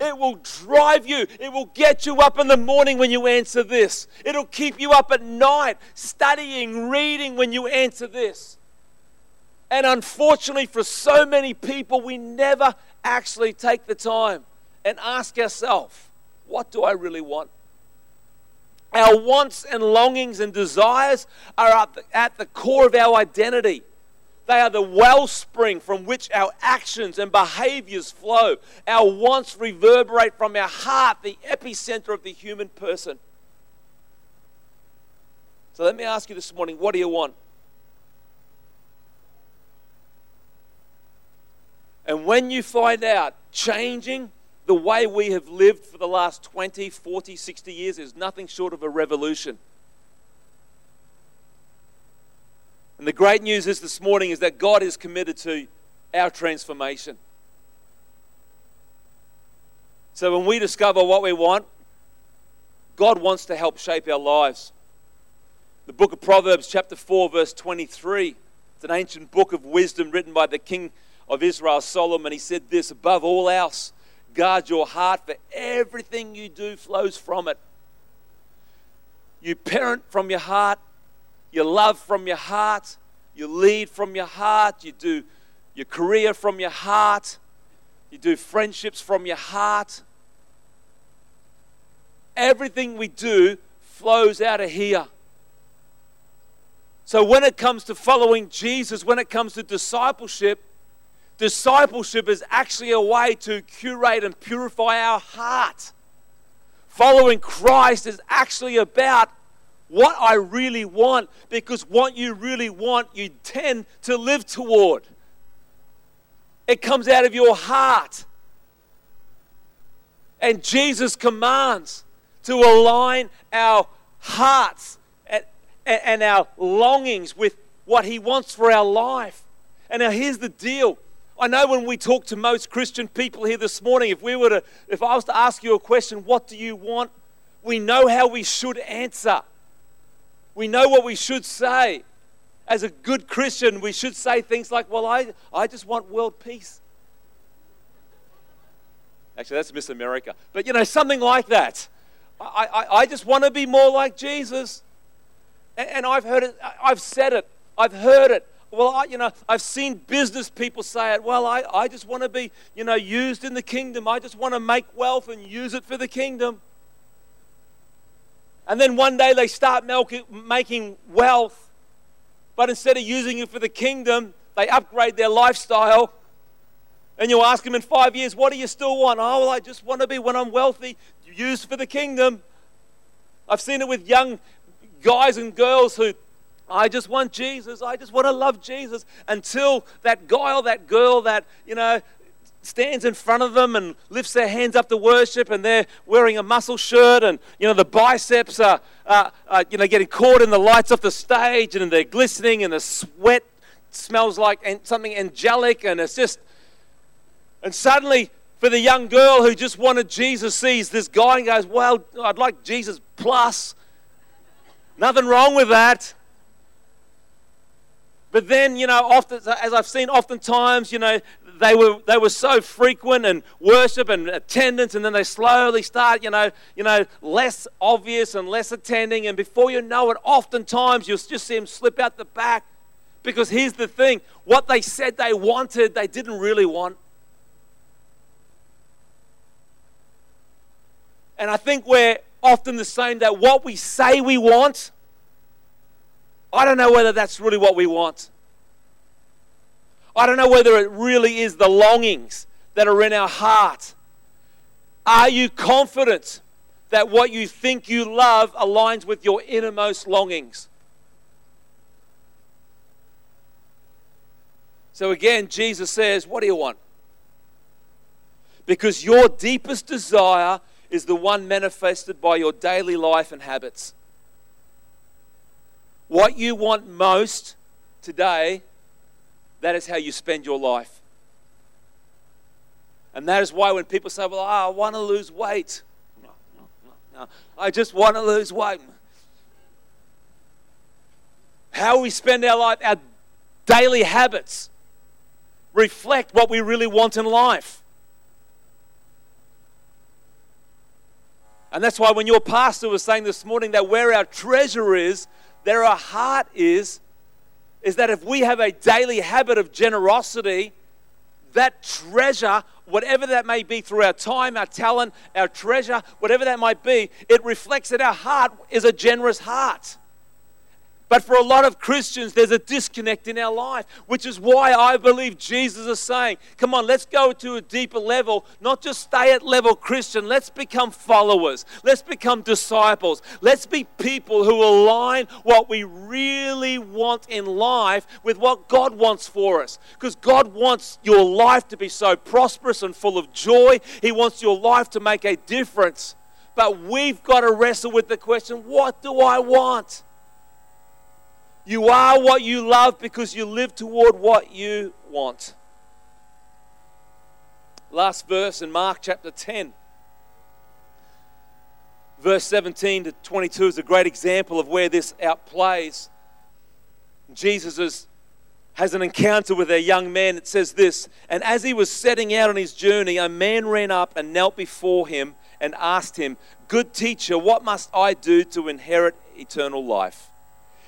It 0.00 0.16
will 0.16 0.36
drive 0.36 1.06
you. 1.06 1.26
It 1.40 1.52
will 1.52 1.66
get 1.74 2.06
you 2.06 2.18
up 2.18 2.38
in 2.38 2.46
the 2.46 2.56
morning 2.56 2.98
when 2.98 3.10
you 3.10 3.26
answer 3.26 3.62
this. 3.62 4.06
It'll 4.24 4.44
keep 4.46 4.80
you 4.80 4.92
up 4.92 5.10
at 5.10 5.22
night 5.22 5.76
studying, 5.94 6.88
reading 6.88 7.36
when 7.36 7.52
you 7.52 7.66
answer 7.66 8.06
this. 8.06 8.56
And 9.70 9.84
unfortunately, 9.84 10.66
for 10.66 10.82
so 10.84 11.26
many 11.26 11.52
people, 11.52 12.00
we 12.00 12.16
never 12.16 12.74
actually 13.04 13.52
take 13.52 13.86
the 13.86 13.94
time 13.94 14.44
and 14.84 14.98
ask 15.00 15.38
ourselves, 15.38 15.94
what 16.46 16.70
do 16.70 16.84
I 16.84 16.92
really 16.92 17.20
want? 17.20 17.50
Our 18.92 19.18
wants 19.18 19.64
and 19.64 19.82
longings 19.82 20.40
and 20.40 20.52
desires 20.52 21.26
are 21.56 21.88
at 22.12 22.38
the, 22.38 22.46
core 22.46 22.86
of 22.86 22.94
our 22.94 23.16
identity. 23.16 23.82
They 24.46 24.60
are 24.60 24.70
the 24.70 24.80
wellspring 24.80 25.80
from 25.80 26.06
which 26.06 26.30
our 26.32 26.52
actions 26.62 27.18
and 27.18 27.30
behaviors 27.30 28.10
flow. 28.10 28.56
Our 28.86 29.12
wants 29.12 29.58
reverberate 29.58 30.38
from 30.38 30.56
our 30.56 30.68
heart, 30.68 31.18
the 31.22 31.36
epicenter 31.46 32.14
of 32.14 32.22
the 32.22 32.32
human 32.32 32.70
person. 32.70 33.18
So 35.74 35.84
let 35.84 35.94
me 35.94 36.04
ask 36.04 36.30
you 36.30 36.34
this 36.34 36.52
morning 36.54 36.78
what 36.78 36.92
do 36.92 36.98
you 36.98 37.08
want? 37.08 37.34
And 42.06 42.24
when 42.24 42.50
you 42.50 42.62
find 42.62 43.04
out 43.04 43.34
changing 43.52 44.32
the 44.68 44.74
way 44.74 45.06
we 45.06 45.30
have 45.30 45.48
lived 45.48 45.86
for 45.86 45.96
the 45.96 46.06
last 46.06 46.42
20, 46.42 46.90
40, 46.90 47.36
60 47.36 47.72
years 47.72 47.98
is 47.98 48.14
nothing 48.14 48.46
short 48.46 48.74
of 48.74 48.82
a 48.82 48.88
revolution. 48.88 49.56
And 52.98 53.08
the 53.08 53.14
great 53.14 53.42
news 53.42 53.66
is 53.66 53.80
this 53.80 53.98
morning 53.98 54.30
is 54.30 54.40
that 54.40 54.58
God 54.58 54.82
is 54.82 54.98
committed 54.98 55.38
to 55.38 55.66
our 56.12 56.28
transformation. 56.28 57.16
So 60.12 60.36
when 60.36 60.46
we 60.46 60.58
discover 60.58 61.02
what 61.02 61.22
we 61.22 61.32
want, 61.32 61.64
God 62.96 63.22
wants 63.22 63.46
to 63.46 63.56
help 63.56 63.78
shape 63.78 64.06
our 64.06 64.18
lives. 64.18 64.72
The 65.86 65.94
book 65.94 66.12
of 66.12 66.20
Proverbs, 66.20 66.68
chapter 66.68 66.94
4, 66.94 67.30
verse 67.30 67.54
23, 67.54 68.36
it's 68.74 68.84
an 68.84 68.90
ancient 68.90 69.30
book 69.30 69.54
of 69.54 69.64
wisdom 69.64 70.10
written 70.10 70.34
by 70.34 70.44
the 70.44 70.58
king 70.58 70.90
of 71.26 71.42
Israel, 71.42 71.80
Solomon. 71.80 72.26
And 72.26 72.32
he 72.34 72.38
said 72.38 72.64
this 72.68 72.90
above 72.90 73.24
all 73.24 73.48
else, 73.48 73.94
guard 74.34 74.68
your 74.68 74.86
heart, 74.86 75.26
for 75.26 75.34
everything 75.52 76.34
you 76.34 76.48
do 76.48 76.76
flows 76.76 77.16
from 77.16 77.48
it. 77.48 77.58
You 79.40 79.54
parent 79.54 80.02
from 80.10 80.30
your 80.30 80.38
heart, 80.40 80.78
you 81.52 81.64
love 81.64 81.98
from 81.98 82.26
your 82.26 82.36
heart, 82.36 82.96
you 83.34 83.46
lead 83.46 83.88
from 83.88 84.16
your 84.16 84.26
heart, 84.26 84.84
you 84.84 84.92
do 84.92 85.22
your 85.74 85.84
career 85.84 86.34
from 86.34 86.58
your 86.58 86.70
heart, 86.70 87.38
you 88.10 88.18
do 88.18 88.36
friendships 88.36 89.00
from 89.00 89.26
your 89.26 89.36
heart. 89.36 90.02
Everything 92.36 92.96
we 92.96 93.08
do 93.08 93.58
flows 93.82 94.40
out 94.40 94.60
of 94.60 94.70
here. 94.70 95.06
So, 97.04 97.24
when 97.24 97.42
it 97.42 97.56
comes 97.56 97.84
to 97.84 97.94
following 97.94 98.48
Jesus, 98.48 99.04
when 99.04 99.18
it 99.18 99.30
comes 99.30 99.54
to 99.54 99.62
discipleship, 99.62 100.62
discipleship 101.38 102.28
is 102.28 102.44
actually 102.50 102.90
a 102.90 103.00
way 103.00 103.34
to 103.36 103.62
curate 103.62 104.24
and 104.24 104.38
purify 104.38 105.00
our 105.00 105.20
heart. 105.20 105.92
Following 106.88 107.38
Christ 107.38 108.06
is 108.06 108.20
actually 108.28 108.76
about 108.76 109.30
what 109.88 110.16
I 110.20 110.34
really 110.34 110.84
want 110.84 111.30
because 111.48 111.82
what 111.88 112.16
you 112.16 112.34
really 112.34 112.68
want, 112.68 113.08
you 113.14 113.30
tend 113.44 113.86
to 114.02 114.16
live 114.16 114.44
toward. 114.44 115.04
It 116.66 116.82
comes 116.82 117.08
out 117.08 117.24
of 117.24 117.34
your 117.34 117.56
heart. 117.56 118.24
And 120.40 120.62
Jesus 120.62 121.16
commands 121.16 122.04
to 122.44 122.54
align 122.54 123.30
our 123.52 123.86
hearts 124.18 124.98
and, 125.26 125.44
and 125.86 126.22
our 126.22 126.46
longings 126.56 127.36
with 127.36 127.56
what 127.84 128.04
He 128.04 128.18
wants 128.18 128.54
for 128.54 128.70
our 128.70 128.84
life. 128.84 129.42
And 129.88 130.00
now 130.00 130.10
here's 130.10 130.38
the 130.38 130.50
deal. 130.50 130.98
I 131.40 131.46
know 131.46 131.68
when 131.68 131.86
we 131.86 131.96
talk 131.96 132.26
to 132.26 132.36
most 132.36 132.68
Christian 132.68 133.06
people 133.06 133.44
here 133.44 133.56
this 133.56 133.80
morning, 133.80 134.10
if 134.10 134.20
we 134.20 134.34
were 134.34 134.48
to, 134.48 134.62
if 134.88 135.02
I 135.02 135.14
was 135.14 135.24
to 135.24 135.36
ask 135.36 135.62
you 135.62 135.74
a 135.74 135.78
question, 135.78 136.24
what 136.24 136.48
do 136.48 136.56
you 136.56 136.74
want? 136.74 137.10
We 137.62 137.78
know 137.78 138.08
how 138.08 138.26
we 138.26 138.42
should 138.42 138.78
answer. 138.78 139.42
We 140.54 140.66
know 140.66 140.88
what 140.88 141.04
we 141.04 141.14
should 141.14 141.44
say. 141.44 142.02
As 142.66 142.82
a 142.82 142.88
good 142.88 143.28
Christian, 143.28 143.80
we 143.80 143.92
should 143.92 144.16
say 144.16 144.42
things 144.42 144.72
like, 144.72 144.90
Well, 144.90 145.06
I, 145.06 145.32
I 145.54 145.66
just 145.68 145.86
want 145.86 146.10
world 146.10 146.38
peace. 146.40 146.80
Actually, 149.38 149.58
that's 149.58 149.72
Miss 149.72 149.88
America. 149.88 150.34
But, 150.52 150.66
you 150.66 150.72
know, 150.72 150.82
something 150.82 151.20
like 151.20 151.46
that. 151.46 151.86
I, 152.40 152.66
I, 152.72 152.96
I 152.98 153.06
just 153.06 153.24
want 153.24 153.44
to 153.44 153.50
be 153.50 153.66
more 153.66 153.90
like 153.90 154.16
Jesus. 154.16 154.82
And, 155.76 155.88
and 155.88 156.06
I've 156.06 156.24
heard 156.24 156.42
it, 156.42 156.58
I've 156.82 157.00
said 157.00 157.32
it, 157.32 157.46
I've 157.78 157.92
heard 157.92 158.32
it. 158.32 158.46
Well, 158.70 158.88
I, 158.88 159.04
you 159.04 159.16
know, 159.16 159.30
I've 159.48 159.62
seen 159.62 159.94
business 159.94 160.50
people 160.50 160.82
say 160.82 161.14
it. 161.14 161.22
Well, 161.22 161.46
I, 161.46 161.64
I 161.72 161.88
just 161.88 162.06
want 162.06 162.22
to 162.22 162.28
be, 162.28 162.50
you 162.74 162.84
know, 162.84 162.94
used 162.94 163.44
in 163.44 163.54
the 163.54 163.62
kingdom. 163.62 164.06
I 164.06 164.18
just 164.18 164.36
want 164.36 164.54
to 164.54 164.60
make 164.60 164.84
wealth 164.94 165.28
and 165.28 165.46
use 165.46 165.72
it 165.72 165.84
for 165.84 165.96
the 165.96 166.08
kingdom. 166.08 166.60
And 168.66 168.78
then 168.78 168.96
one 168.96 169.16
day 169.16 169.32
they 169.32 169.46
start 169.46 169.84
making 170.30 170.96
wealth, 171.08 171.70
but 172.54 172.68
instead 172.68 172.98
of 172.98 173.02
using 173.02 173.38
it 173.38 173.48
for 173.48 173.58
the 173.58 173.68
kingdom, 173.68 174.34
they 174.56 174.68
upgrade 174.68 175.16
their 175.16 175.30
lifestyle. 175.30 176.12
And 177.18 177.30
you 177.30 177.42
ask 177.42 177.64
them 177.64 177.74
in 177.74 177.80
five 177.80 178.14
years, 178.14 178.36
what 178.36 178.52
do 178.52 178.58
you 178.58 178.66
still 178.66 178.98
want? 178.98 179.18
Oh, 179.18 179.40
well, 179.40 179.48
I 179.48 179.60
just 179.60 179.84
want 179.84 180.02
to 180.02 180.06
be, 180.06 180.18
when 180.18 180.36
I'm 180.36 180.52
wealthy, 180.52 180.96
used 181.34 181.68
for 181.68 181.76
the 181.76 181.86
kingdom. 181.86 182.42
I've 183.48 183.60
seen 183.60 183.80
it 183.80 183.88
with 183.88 184.06
young 184.06 184.38
guys 185.02 185.38
and 185.38 185.54
girls 185.54 185.96
who, 185.96 186.12
I 186.70 186.88
just 186.88 187.08
want 187.08 187.32
Jesus. 187.32 187.82
I 187.82 187.96
just 187.96 188.12
want 188.12 188.26
to 188.26 188.32
love 188.32 188.60
Jesus 188.60 189.04
until 189.26 189.84
that 190.02 190.28
guy 190.28 190.54
or 190.54 190.62
that 190.62 190.86
girl 190.86 191.22
that, 191.22 191.44
you 191.66 191.74
know, 191.74 192.00
stands 192.62 193.04
in 193.04 193.14
front 193.14 193.42
of 193.42 193.54
them 193.54 193.76
and 193.76 193.94
lifts 194.10 194.32
their 194.32 194.48
hands 194.48 194.76
up 194.76 194.88
to 194.88 194.96
worship 194.96 195.50
and 195.50 195.64
they're 195.64 195.86
wearing 196.06 196.38
a 196.38 196.42
muscle 196.42 196.76
shirt 196.76 197.22
and 197.22 197.38
you 197.58 197.66
know 197.66 197.74
the 197.74 197.84
biceps 197.84 198.60
are, 198.60 198.80
uh, 199.06 199.30
uh, 199.48 199.64
you 199.70 199.78
know 199.78 199.86
getting 199.86 200.06
caught 200.06 200.42
in 200.42 200.50
the 200.50 200.58
lights 200.58 200.90
off 200.92 201.00
the 201.00 201.10
stage 201.10 201.74
and 201.76 201.90
they're 201.90 202.04
glistening 202.04 202.64
and 202.64 202.72
the 202.72 202.80
sweat 202.80 203.44
smells 203.90 204.38
like 204.38 204.80
something 204.82 205.14
angelic 205.14 205.84
and 205.84 206.00
it's 206.00 206.14
just 206.14 206.38
and 207.62 207.74
suddenly 207.74 208.30
for 208.58 208.68
the 208.68 208.80
young 208.80 209.08
girl 209.08 209.42
who 209.42 209.54
just 209.54 209.78
wanted 209.78 210.08
jesus 210.08 210.54
sees 210.54 210.90
this 210.90 211.08
guy 211.08 211.38
and 211.38 211.46
goes 211.46 211.64
well 211.64 212.04
i'd 212.22 212.38
like 212.38 212.62
jesus 212.64 213.00
plus 213.16 213.74
nothing 214.98 215.26
wrong 215.26 215.54
with 215.54 215.68
that 215.68 216.12
but 218.30 218.48
then, 218.48 218.76
you 218.76 218.86
know, 218.86 219.00
often, 219.02 219.40
as 219.62 219.72
I've 219.72 219.86
seen 219.86 220.10
oftentimes, 220.10 220.92
you 220.92 220.98
know, 220.98 221.20
they 221.58 221.74
were, 221.74 221.98
they 222.06 222.18
were 222.18 222.28
so 222.28 222.60
frequent 222.60 223.24
and 223.26 223.42
worship 223.58 224.08
and 224.08 224.28
attendance, 224.28 224.94
and 224.94 225.04
then 225.04 225.12
they 225.12 225.24
slowly 225.24 225.82
start, 225.82 226.22
you 226.22 226.30
know, 226.30 226.50
you 226.76 226.84
know, 226.84 227.04
less 227.22 227.66
obvious 227.80 228.34
and 228.34 228.48
less 228.48 228.70
attending. 228.70 229.26
And 229.26 229.36
before 229.36 229.70
you 229.70 229.82
know 229.82 230.10
it, 230.10 230.18
oftentimes 230.22 231.08
you'll 231.08 231.18
just 231.18 231.46
see 231.46 231.56
them 231.56 231.66
slip 231.66 231.98
out 231.98 232.16
the 232.16 232.26
back. 232.26 232.64
Because 233.22 233.50
here's 233.50 233.72
the 233.72 233.88
thing 233.88 234.20
what 234.44 234.68
they 234.68 234.80
said 234.80 235.16
they 235.16 235.32
wanted, 235.32 235.94
they 235.94 236.06
didn't 236.06 236.38
really 236.38 236.66
want. 236.66 236.96
And 241.38 241.50
I 241.50 241.56
think 241.56 241.86
we're 241.86 242.18
often 242.42 242.76
the 242.76 242.84
same 242.84 243.20
that 243.20 243.38
what 243.38 243.64
we 243.64 243.76
say 243.76 244.20
we 244.20 244.38
want, 244.38 244.90
I 246.52 246.64
don't 246.64 246.76
know 246.76 246.92
whether 246.92 247.12
that's 247.12 247.40
really 247.40 247.58
what 247.58 247.76
we 247.76 247.86
want. 247.86 248.30
I 250.16 250.26
don't 250.26 250.36
know 250.36 250.48
whether 250.48 250.76
it 250.78 250.90
really 250.90 251.38
is 251.38 251.56
the 251.56 251.68
longings 251.68 252.46
that 252.74 252.88
are 252.88 253.02
in 253.02 253.12
our 253.12 253.28
heart. 253.28 253.94
Are 255.06 255.28
you 255.28 255.48
confident 255.48 256.40
that 256.90 257.08
what 257.08 257.30
you 257.30 257.46
think 257.46 257.88
you 257.88 258.04
love 258.04 258.54
aligns 258.54 259.04
with 259.04 259.24
your 259.24 259.42
innermost 259.46 260.06
longings? 260.06 260.68
So 264.92 265.12
again, 265.12 265.46
Jesus 265.46 265.90
says, 265.90 266.26
What 266.26 266.40
do 266.40 266.46
you 266.46 266.56
want? 266.56 266.76
Because 268.66 269.04
your 269.04 269.28
deepest 269.28 269.86
desire 269.86 270.60
is 270.90 271.04
the 271.04 271.14
one 271.14 271.46
manifested 271.46 272.20
by 272.20 272.36
your 272.36 272.52
daily 272.52 272.96
life 272.96 273.30
and 273.30 273.42
habits. 273.42 273.94
What 276.08 276.38
you 276.38 276.54
want 276.54 276.88
most 276.88 277.54
today 278.02 278.62
that 279.60 279.74
is 279.74 279.86
how 279.86 279.96
you 279.96 280.12
spend 280.12 280.46
your 280.46 280.58
life. 280.58 281.00
And 283.14 283.26
that 283.28 283.42
is 283.42 283.52
why 283.52 283.72
when 283.72 283.84
people 283.84 284.10
say, 284.10 284.26
Well, 284.26 284.40
I 284.40 284.66
want 284.68 284.94
to 284.94 285.00
lose 285.00 285.32
weight, 285.32 285.82
no, 286.22 286.30
no, 286.56 287.20
no. 287.20 287.28
I 287.58 287.70
just 287.70 287.94
want 287.94 288.14
to 288.14 288.22
lose 288.22 288.52
weight. 288.52 288.80
How 291.72 292.00
we 292.00 292.10
spend 292.10 292.44
our 292.44 292.58
life, 292.58 292.78
our 292.84 292.96
daily 293.66 294.02
habits 294.02 294.70
reflect 295.74 296.34
what 296.34 296.48
we 296.48 296.60
really 296.60 296.86
want 296.86 297.16
in 297.16 297.24
life. 297.24 297.82
And 301.70 301.84
that's 301.84 302.00
why 302.00 302.12
when 302.12 302.26
your 302.26 302.40
pastor 302.40 302.88
was 302.88 303.02
saying 303.02 303.24
this 303.24 303.44
morning 303.44 303.72
that 303.72 303.88
where 303.88 304.12
our 304.12 304.24
treasure 304.24 304.94
is, 304.94 305.26
there 305.64 305.84
our 305.84 305.96
heart 305.96 306.46
is, 306.54 307.00
is 307.82 307.96
that 307.96 308.10
if 308.10 308.24
we 308.24 308.40
have 308.40 308.60
a 308.60 308.72
daily 308.72 309.20
habit 309.20 309.58
of 309.58 309.72
generosity, 309.72 310.72
that 311.52 311.82
treasure, 311.82 312.62
whatever 312.86 313.26
that 313.26 313.46
may 313.46 313.62
be 313.62 313.80
through 313.80 314.02
our 314.02 314.12
time, 314.12 314.56
our 314.56 314.66
talent, 314.66 315.14
our 315.34 315.48
treasure, 315.48 316.02
whatever 316.18 316.44
that 316.44 316.58
might 316.58 316.82
be, 316.82 317.10
it 317.28 317.44
reflects 317.44 317.88
that 317.90 318.00
our 318.00 318.14
heart 318.14 318.52
is 318.70 318.84
a 318.84 318.92
generous 318.92 319.38
heart. 319.38 319.96
But 321.08 321.24
for 321.24 321.36
a 321.36 321.42
lot 321.42 321.64
of 321.64 321.78
Christians, 321.78 322.34
there's 322.34 322.50
a 322.50 322.58
disconnect 322.58 323.28
in 323.28 323.38
our 323.38 323.52
life, 323.52 323.86
which 324.06 324.26
is 324.26 324.38
why 324.38 324.74
I 324.74 324.98
believe 324.98 325.38
Jesus 325.38 325.86
is 325.86 326.00
saying, 326.00 326.36
come 326.58 326.74
on, 326.74 326.86
let's 326.86 327.06
go 327.06 327.32
to 327.32 327.56
a 327.56 327.62
deeper 327.62 327.98
level, 327.98 328.44
not 328.60 328.82
just 328.82 329.00
stay 329.00 329.32
at 329.32 329.42
level 329.42 329.74
Christian. 329.74 330.28
Let's 330.28 330.50
become 330.50 330.90
followers. 330.90 331.64
Let's 331.82 332.02
become 332.02 332.42
disciples. 332.42 333.22
Let's 333.40 333.64
be 333.64 333.84
people 333.84 334.44
who 334.44 334.62
align 334.62 335.26
what 335.44 335.70
we 335.70 335.84
really 335.84 336.76
want 336.76 337.26
in 337.30 337.46
life 337.46 338.06
with 338.22 338.36
what 338.36 338.68
God 338.68 338.94
wants 338.94 339.26
for 339.26 339.62
us. 339.62 339.78
Because 339.94 340.14
God 340.14 340.52
wants 340.52 340.98
your 341.02 341.24
life 341.24 341.66
to 341.68 341.78
be 341.78 341.88
so 341.88 342.16
prosperous 342.16 342.82
and 342.82 342.94
full 342.94 343.16
of 343.16 343.32
joy, 343.32 343.80
He 344.02 344.12
wants 344.12 344.42
your 344.42 344.58
life 344.58 344.90
to 344.90 345.00
make 345.00 345.24
a 345.24 345.36
difference. 345.36 346.16
But 346.54 346.80
we've 346.80 347.22
got 347.22 347.40
to 347.40 347.52
wrestle 347.52 347.92
with 347.92 348.08
the 348.08 348.16
question 348.16 348.58
what 348.66 349.00
do 349.00 349.20
I 349.20 349.38
want? 349.38 350.02
You 351.68 351.90
are 351.90 352.18
what 352.18 352.40
you 352.40 352.66
love 352.66 352.98
because 352.98 353.34
you 353.34 353.44
live 353.44 353.74
toward 353.74 354.18
what 354.18 354.54
you 354.54 354.94
want. 355.10 355.52
Last 357.90 358.26
verse 358.26 358.62
in 358.62 358.72
Mark 358.72 359.00
chapter 359.02 359.30
10. 359.30 359.74
Verse 362.22 362.44
17 362.44 363.04
to 363.04 363.12
22 363.12 363.66
is 363.66 363.76
a 363.76 363.82
great 363.82 364.06
example 364.06 364.58
of 364.58 364.66
where 364.66 364.88
this 364.88 365.12
outplays. 365.22 366.08
Jesus 367.34 367.78
is, 367.78 368.06
has 368.72 368.94
an 368.94 369.02
encounter 369.02 369.54
with 369.54 369.70
a 369.70 369.82
young 369.82 370.10
man. 370.10 370.38
It 370.38 370.48
says 370.48 370.72
this 370.72 371.06
And 371.28 371.44
as 371.44 371.62
he 371.64 371.74
was 371.74 371.90
setting 371.90 372.32
out 372.32 372.48
on 372.48 372.56
his 372.56 372.72
journey, 372.72 373.18
a 373.18 373.28
man 373.28 373.68
ran 373.68 373.90
up 373.90 374.14
and 374.16 374.32
knelt 374.32 374.56
before 374.56 375.06
him 375.06 375.34
and 375.60 375.74
asked 375.74 376.16
him, 376.16 376.38
Good 376.66 376.94
teacher, 376.94 377.36
what 377.36 377.62
must 377.62 377.90
I 377.92 378.14
do 378.14 378.42
to 378.44 378.68
inherit 378.68 379.16
eternal 379.36 379.84
life? 379.84 380.30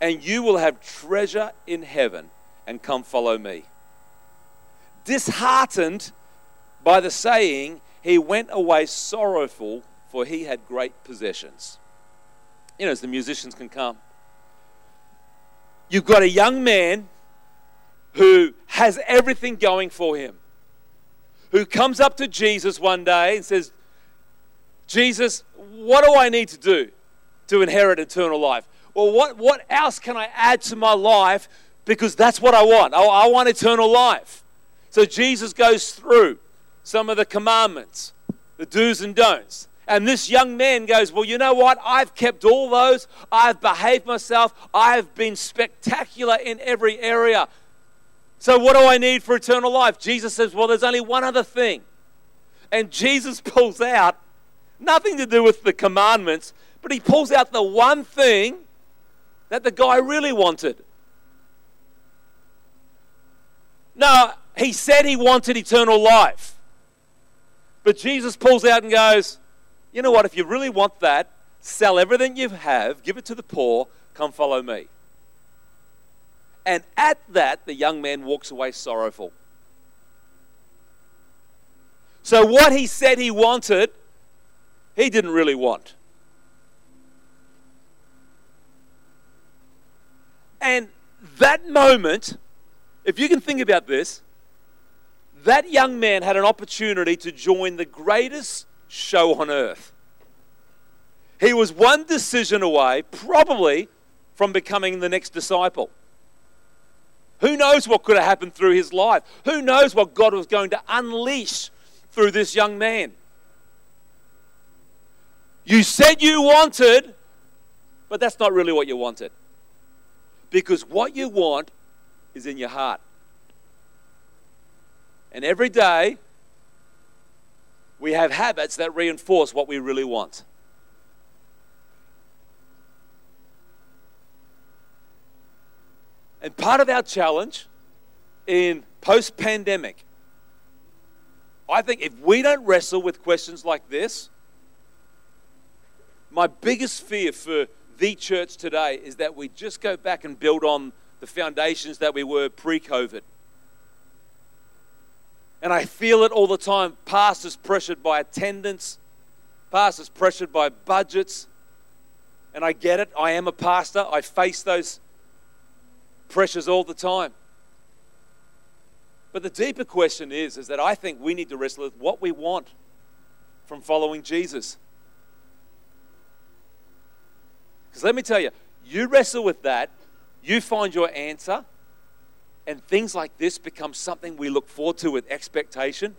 and 0.00 0.24
you 0.24 0.42
will 0.42 0.56
have 0.56 0.80
treasure 0.80 1.52
in 1.66 1.82
heaven, 1.82 2.30
and 2.66 2.82
come 2.82 3.02
follow 3.02 3.36
me. 3.38 3.64
Disheartened 5.04 6.12
by 6.82 7.00
the 7.00 7.10
saying, 7.10 7.80
he 8.02 8.18
went 8.18 8.48
away 8.50 8.86
sorrowful, 8.86 9.82
for 10.10 10.24
he 10.24 10.44
had 10.44 10.66
great 10.66 10.92
possessions. 11.04 11.78
You 12.78 12.86
know, 12.86 12.92
as 12.92 13.00
the 13.00 13.08
musicians 13.08 13.54
can 13.54 13.68
come. 13.68 13.98
You've 15.90 16.04
got 16.04 16.22
a 16.22 16.28
young 16.28 16.64
man 16.64 17.08
who 18.14 18.54
has 18.66 18.98
everything 19.06 19.56
going 19.56 19.90
for 19.90 20.16
him, 20.16 20.36
who 21.50 21.66
comes 21.66 22.00
up 22.00 22.16
to 22.16 22.28
Jesus 22.28 22.80
one 22.80 23.04
day 23.04 23.36
and 23.36 23.44
says, 23.44 23.72
Jesus, 24.86 25.44
what 25.56 26.04
do 26.04 26.14
I 26.14 26.28
need 26.28 26.48
to 26.48 26.58
do 26.58 26.90
to 27.48 27.62
inherit 27.62 27.98
eternal 27.98 28.40
life? 28.40 28.66
Well, 28.94 29.12
what, 29.12 29.36
what 29.36 29.64
else 29.70 29.98
can 29.98 30.16
I 30.16 30.28
add 30.34 30.62
to 30.62 30.76
my 30.76 30.92
life? 30.92 31.48
Because 31.84 32.14
that's 32.14 32.40
what 32.40 32.54
I 32.54 32.62
want. 32.62 32.94
I, 32.94 33.02
I 33.02 33.26
want 33.28 33.48
eternal 33.48 33.90
life. 33.90 34.42
So 34.90 35.04
Jesus 35.04 35.52
goes 35.52 35.92
through 35.92 36.38
some 36.82 37.08
of 37.08 37.16
the 37.16 37.24
commandments, 37.24 38.12
the 38.56 38.66
do's 38.66 39.00
and 39.00 39.14
don'ts. 39.14 39.68
And 39.86 40.06
this 40.06 40.30
young 40.30 40.56
man 40.56 40.86
goes, 40.86 41.12
Well, 41.12 41.24
you 41.24 41.36
know 41.36 41.52
what? 41.52 41.78
I've 41.84 42.14
kept 42.14 42.44
all 42.44 42.70
those. 42.70 43.08
I've 43.32 43.60
behaved 43.60 44.06
myself. 44.06 44.54
I've 44.72 45.14
been 45.14 45.34
spectacular 45.34 46.36
in 46.36 46.60
every 46.60 46.98
area. 47.00 47.48
So, 48.38 48.58
what 48.58 48.76
do 48.76 48.86
I 48.86 48.98
need 48.98 49.22
for 49.22 49.34
eternal 49.34 49.72
life? 49.72 49.98
Jesus 49.98 50.34
says, 50.34 50.54
Well, 50.54 50.68
there's 50.68 50.84
only 50.84 51.00
one 51.00 51.24
other 51.24 51.42
thing. 51.42 51.82
And 52.70 52.90
Jesus 52.90 53.40
pulls 53.44 53.80
out 53.80 54.16
nothing 54.78 55.16
to 55.18 55.26
do 55.26 55.42
with 55.42 55.62
the 55.62 55.72
commandments, 55.72 56.52
but 56.82 56.92
he 56.92 57.00
pulls 57.00 57.32
out 57.32 57.52
the 57.52 57.62
one 57.62 58.04
thing 58.04 58.58
that 59.50 59.62
the 59.62 59.70
guy 59.70 59.98
really 59.98 60.32
wanted. 60.32 60.76
No, 63.94 64.32
he 64.56 64.72
said 64.72 65.04
he 65.04 65.16
wanted 65.16 65.56
eternal 65.58 66.00
life. 66.00 66.56
But 67.84 67.98
Jesus 67.98 68.36
pulls 68.36 68.64
out 68.64 68.82
and 68.82 68.90
goes, 68.90 69.38
You 69.92 70.00
know 70.00 70.10
what? 70.10 70.24
If 70.24 70.36
you 70.36 70.44
really 70.44 70.70
want 70.70 71.00
that, 71.00 71.28
sell 71.60 71.98
everything 71.98 72.36
you 72.36 72.48
have, 72.48 73.02
give 73.02 73.18
it 73.18 73.24
to 73.26 73.34
the 73.34 73.42
poor, 73.42 73.88
come 74.14 74.32
follow 74.32 74.62
me. 74.62 74.86
And 76.64 76.82
at 76.96 77.18
that, 77.30 77.66
the 77.66 77.74
young 77.74 78.00
man 78.00 78.24
walks 78.24 78.50
away 78.50 78.72
sorrowful. 78.72 79.32
So, 82.22 82.44
what 82.44 82.72
he 82.72 82.86
said 82.86 83.18
he 83.18 83.30
wanted, 83.30 83.90
he 84.94 85.10
didn't 85.10 85.32
really 85.32 85.54
want. 85.54 85.94
And 90.60 90.88
that 91.38 91.68
moment, 91.68 92.36
if 93.04 93.18
you 93.18 93.28
can 93.28 93.40
think 93.40 93.60
about 93.60 93.86
this, 93.86 94.22
that 95.44 95.70
young 95.70 95.98
man 95.98 96.22
had 96.22 96.36
an 96.36 96.44
opportunity 96.44 97.16
to 97.16 97.32
join 97.32 97.76
the 97.76 97.84
greatest 97.84 98.66
show 98.88 99.40
on 99.40 99.50
earth. 99.50 99.92
He 101.40 101.54
was 101.54 101.72
one 101.72 102.04
decision 102.04 102.62
away, 102.62 103.02
probably, 103.10 103.88
from 104.34 104.52
becoming 104.52 105.00
the 105.00 105.08
next 105.08 105.30
disciple. 105.30 105.88
Who 107.40 107.56
knows 107.56 107.88
what 107.88 108.02
could 108.02 108.16
have 108.16 108.26
happened 108.26 108.54
through 108.54 108.74
his 108.74 108.92
life? 108.92 109.22
Who 109.46 109.62
knows 109.62 109.94
what 109.94 110.12
God 110.12 110.34
was 110.34 110.46
going 110.46 110.70
to 110.70 110.82
unleash 110.88 111.70
through 112.12 112.32
this 112.32 112.54
young 112.54 112.76
man? 112.76 113.12
You 115.64 115.82
said 115.82 116.22
you 116.22 116.42
wanted, 116.42 117.14
but 118.10 118.20
that's 118.20 118.38
not 118.38 118.52
really 118.52 118.72
what 118.72 118.86
you 118.86 118.96
wanted. 118.96 119.30
Because 120.50 120.84
what 120.84 121.14
you 121.14 121.28
want 121.28 121.70
is 122.34 122.46
in 122.46 122.58
your 122.58 122.68
heart. 122.68 123.00
And 125.32 125.44
every 125.44 125.68
day, 125.68 126.18
we 128.00 128.12
have 128.12 128.32
habits 128.32 128.76
that 128.76 128.94
reinforce 128.94 129.54
what 129.54 129.68
we 129.68 129.78
really 129.78 130.04
want. 130.04 130.42
And 136.42 136.56
part 136.56 136.80
of 136.80 136.88
our 136.88 137.02
challenge 137.02 137.66
in 138.46 138.82
post 139.00 139.36
pandemic, 139.36 140.04
I 141.68 141.82
think 141.82 142.00
if 142.00 142.18
we 142.20 142.42
don't 142.42 142.64
wrestle 142.64 143.02
with 143.02 143.22
questions 143.22 143.64
like 143.64 143.88
this, 143.90 144.30
my 146.30 146.46
biggest 146.46 147.02
fear 147.02 147.32
for 147.32 147.66
the 148.00 148.14
church 148.14 148.56
today 148.56 148.98
is 149.04 149.16
that 149.16 149.36
we 149.36 149.48
just 149.50 149.80
go 149.80 149.96
back 149.96 150.24
and 150.24 150.40
build 150.40 150.64
on 150.64 150.92
the 151.20 151.26
foundations 151.26 151.98
that 151.98 152.14
we 152.14 152.24
were 152.24 152.48
pre 152.48 152.80
COVID. 152.80 153.20
And 155.62 155.72
I 155.72 155.84
feel 155.84 156.22
it 156.22 156.32
all 156.32 156.46
the 156.46 156.56
time. 156.56 156.96
Pastors 157.04 157.56
pressured 157.56 158.02
by 158.02 158.20
attendance, 158.20 158.98
pastors 159.70 160.08
pressured 160.08 160.52
by 160.52 160.70
budgets. 160.70 161.46
And 162.52 162.64
I 162.64 162.72
get 162.72 162.98
it. 162.98 163.12
I 163.16 163.32
am 163.32 163.46
a 163.46 163.52
pastor. 163.52 164.04
I 164.10 164.22
face 164.22 164.64
those 164.64 164.98
pressures 166.28 166.66
all 166.66 166.82
the 166.82 166.94
time. 166.94 167.32
But 169.32 169.44
the 169.44 169.50
deeper 169.50 169.84
question 169.84 170.32
is, 170.32 170.58
is 170.58 170.66
that 170.66 170.80
I 170.80 170.96
think 170.96 171.20
we 171.20 171.34
need 171.34 171.50
to 171.50 171.56
wrestle 171.56 171.84
with 171.84 171.96
what 171.96 172.20
we 172.20 172.32
want. 172.32 172.66
from 173.66 173.82
following 173.82 174.24
Jesus? 174.24 174.78
Because 177.90 178.04
let 178.04 178.14
me 178.14 178.22
tell 178.22 178.40
you, 178.40 178.50
you 178.84 179.08
wrestle 179.08 179.44
with 179.44 179.62
that, 179.62 179.90
you 180.42 180.60
find 180.60 180.94
your 180.94 181.10
answer, 181.14 181.64
and 182.66 182.84
things 182.86 183.14
like 183.14 183.36
this 183.38 183.58
become 183.58 183.94
something 183.94 184.36
we 184.36 184.48
look 184.48 184.68
forward 184.68 184.98
to 184.98 185.10
with 185.10 185.28
expectation. 185.30 186.14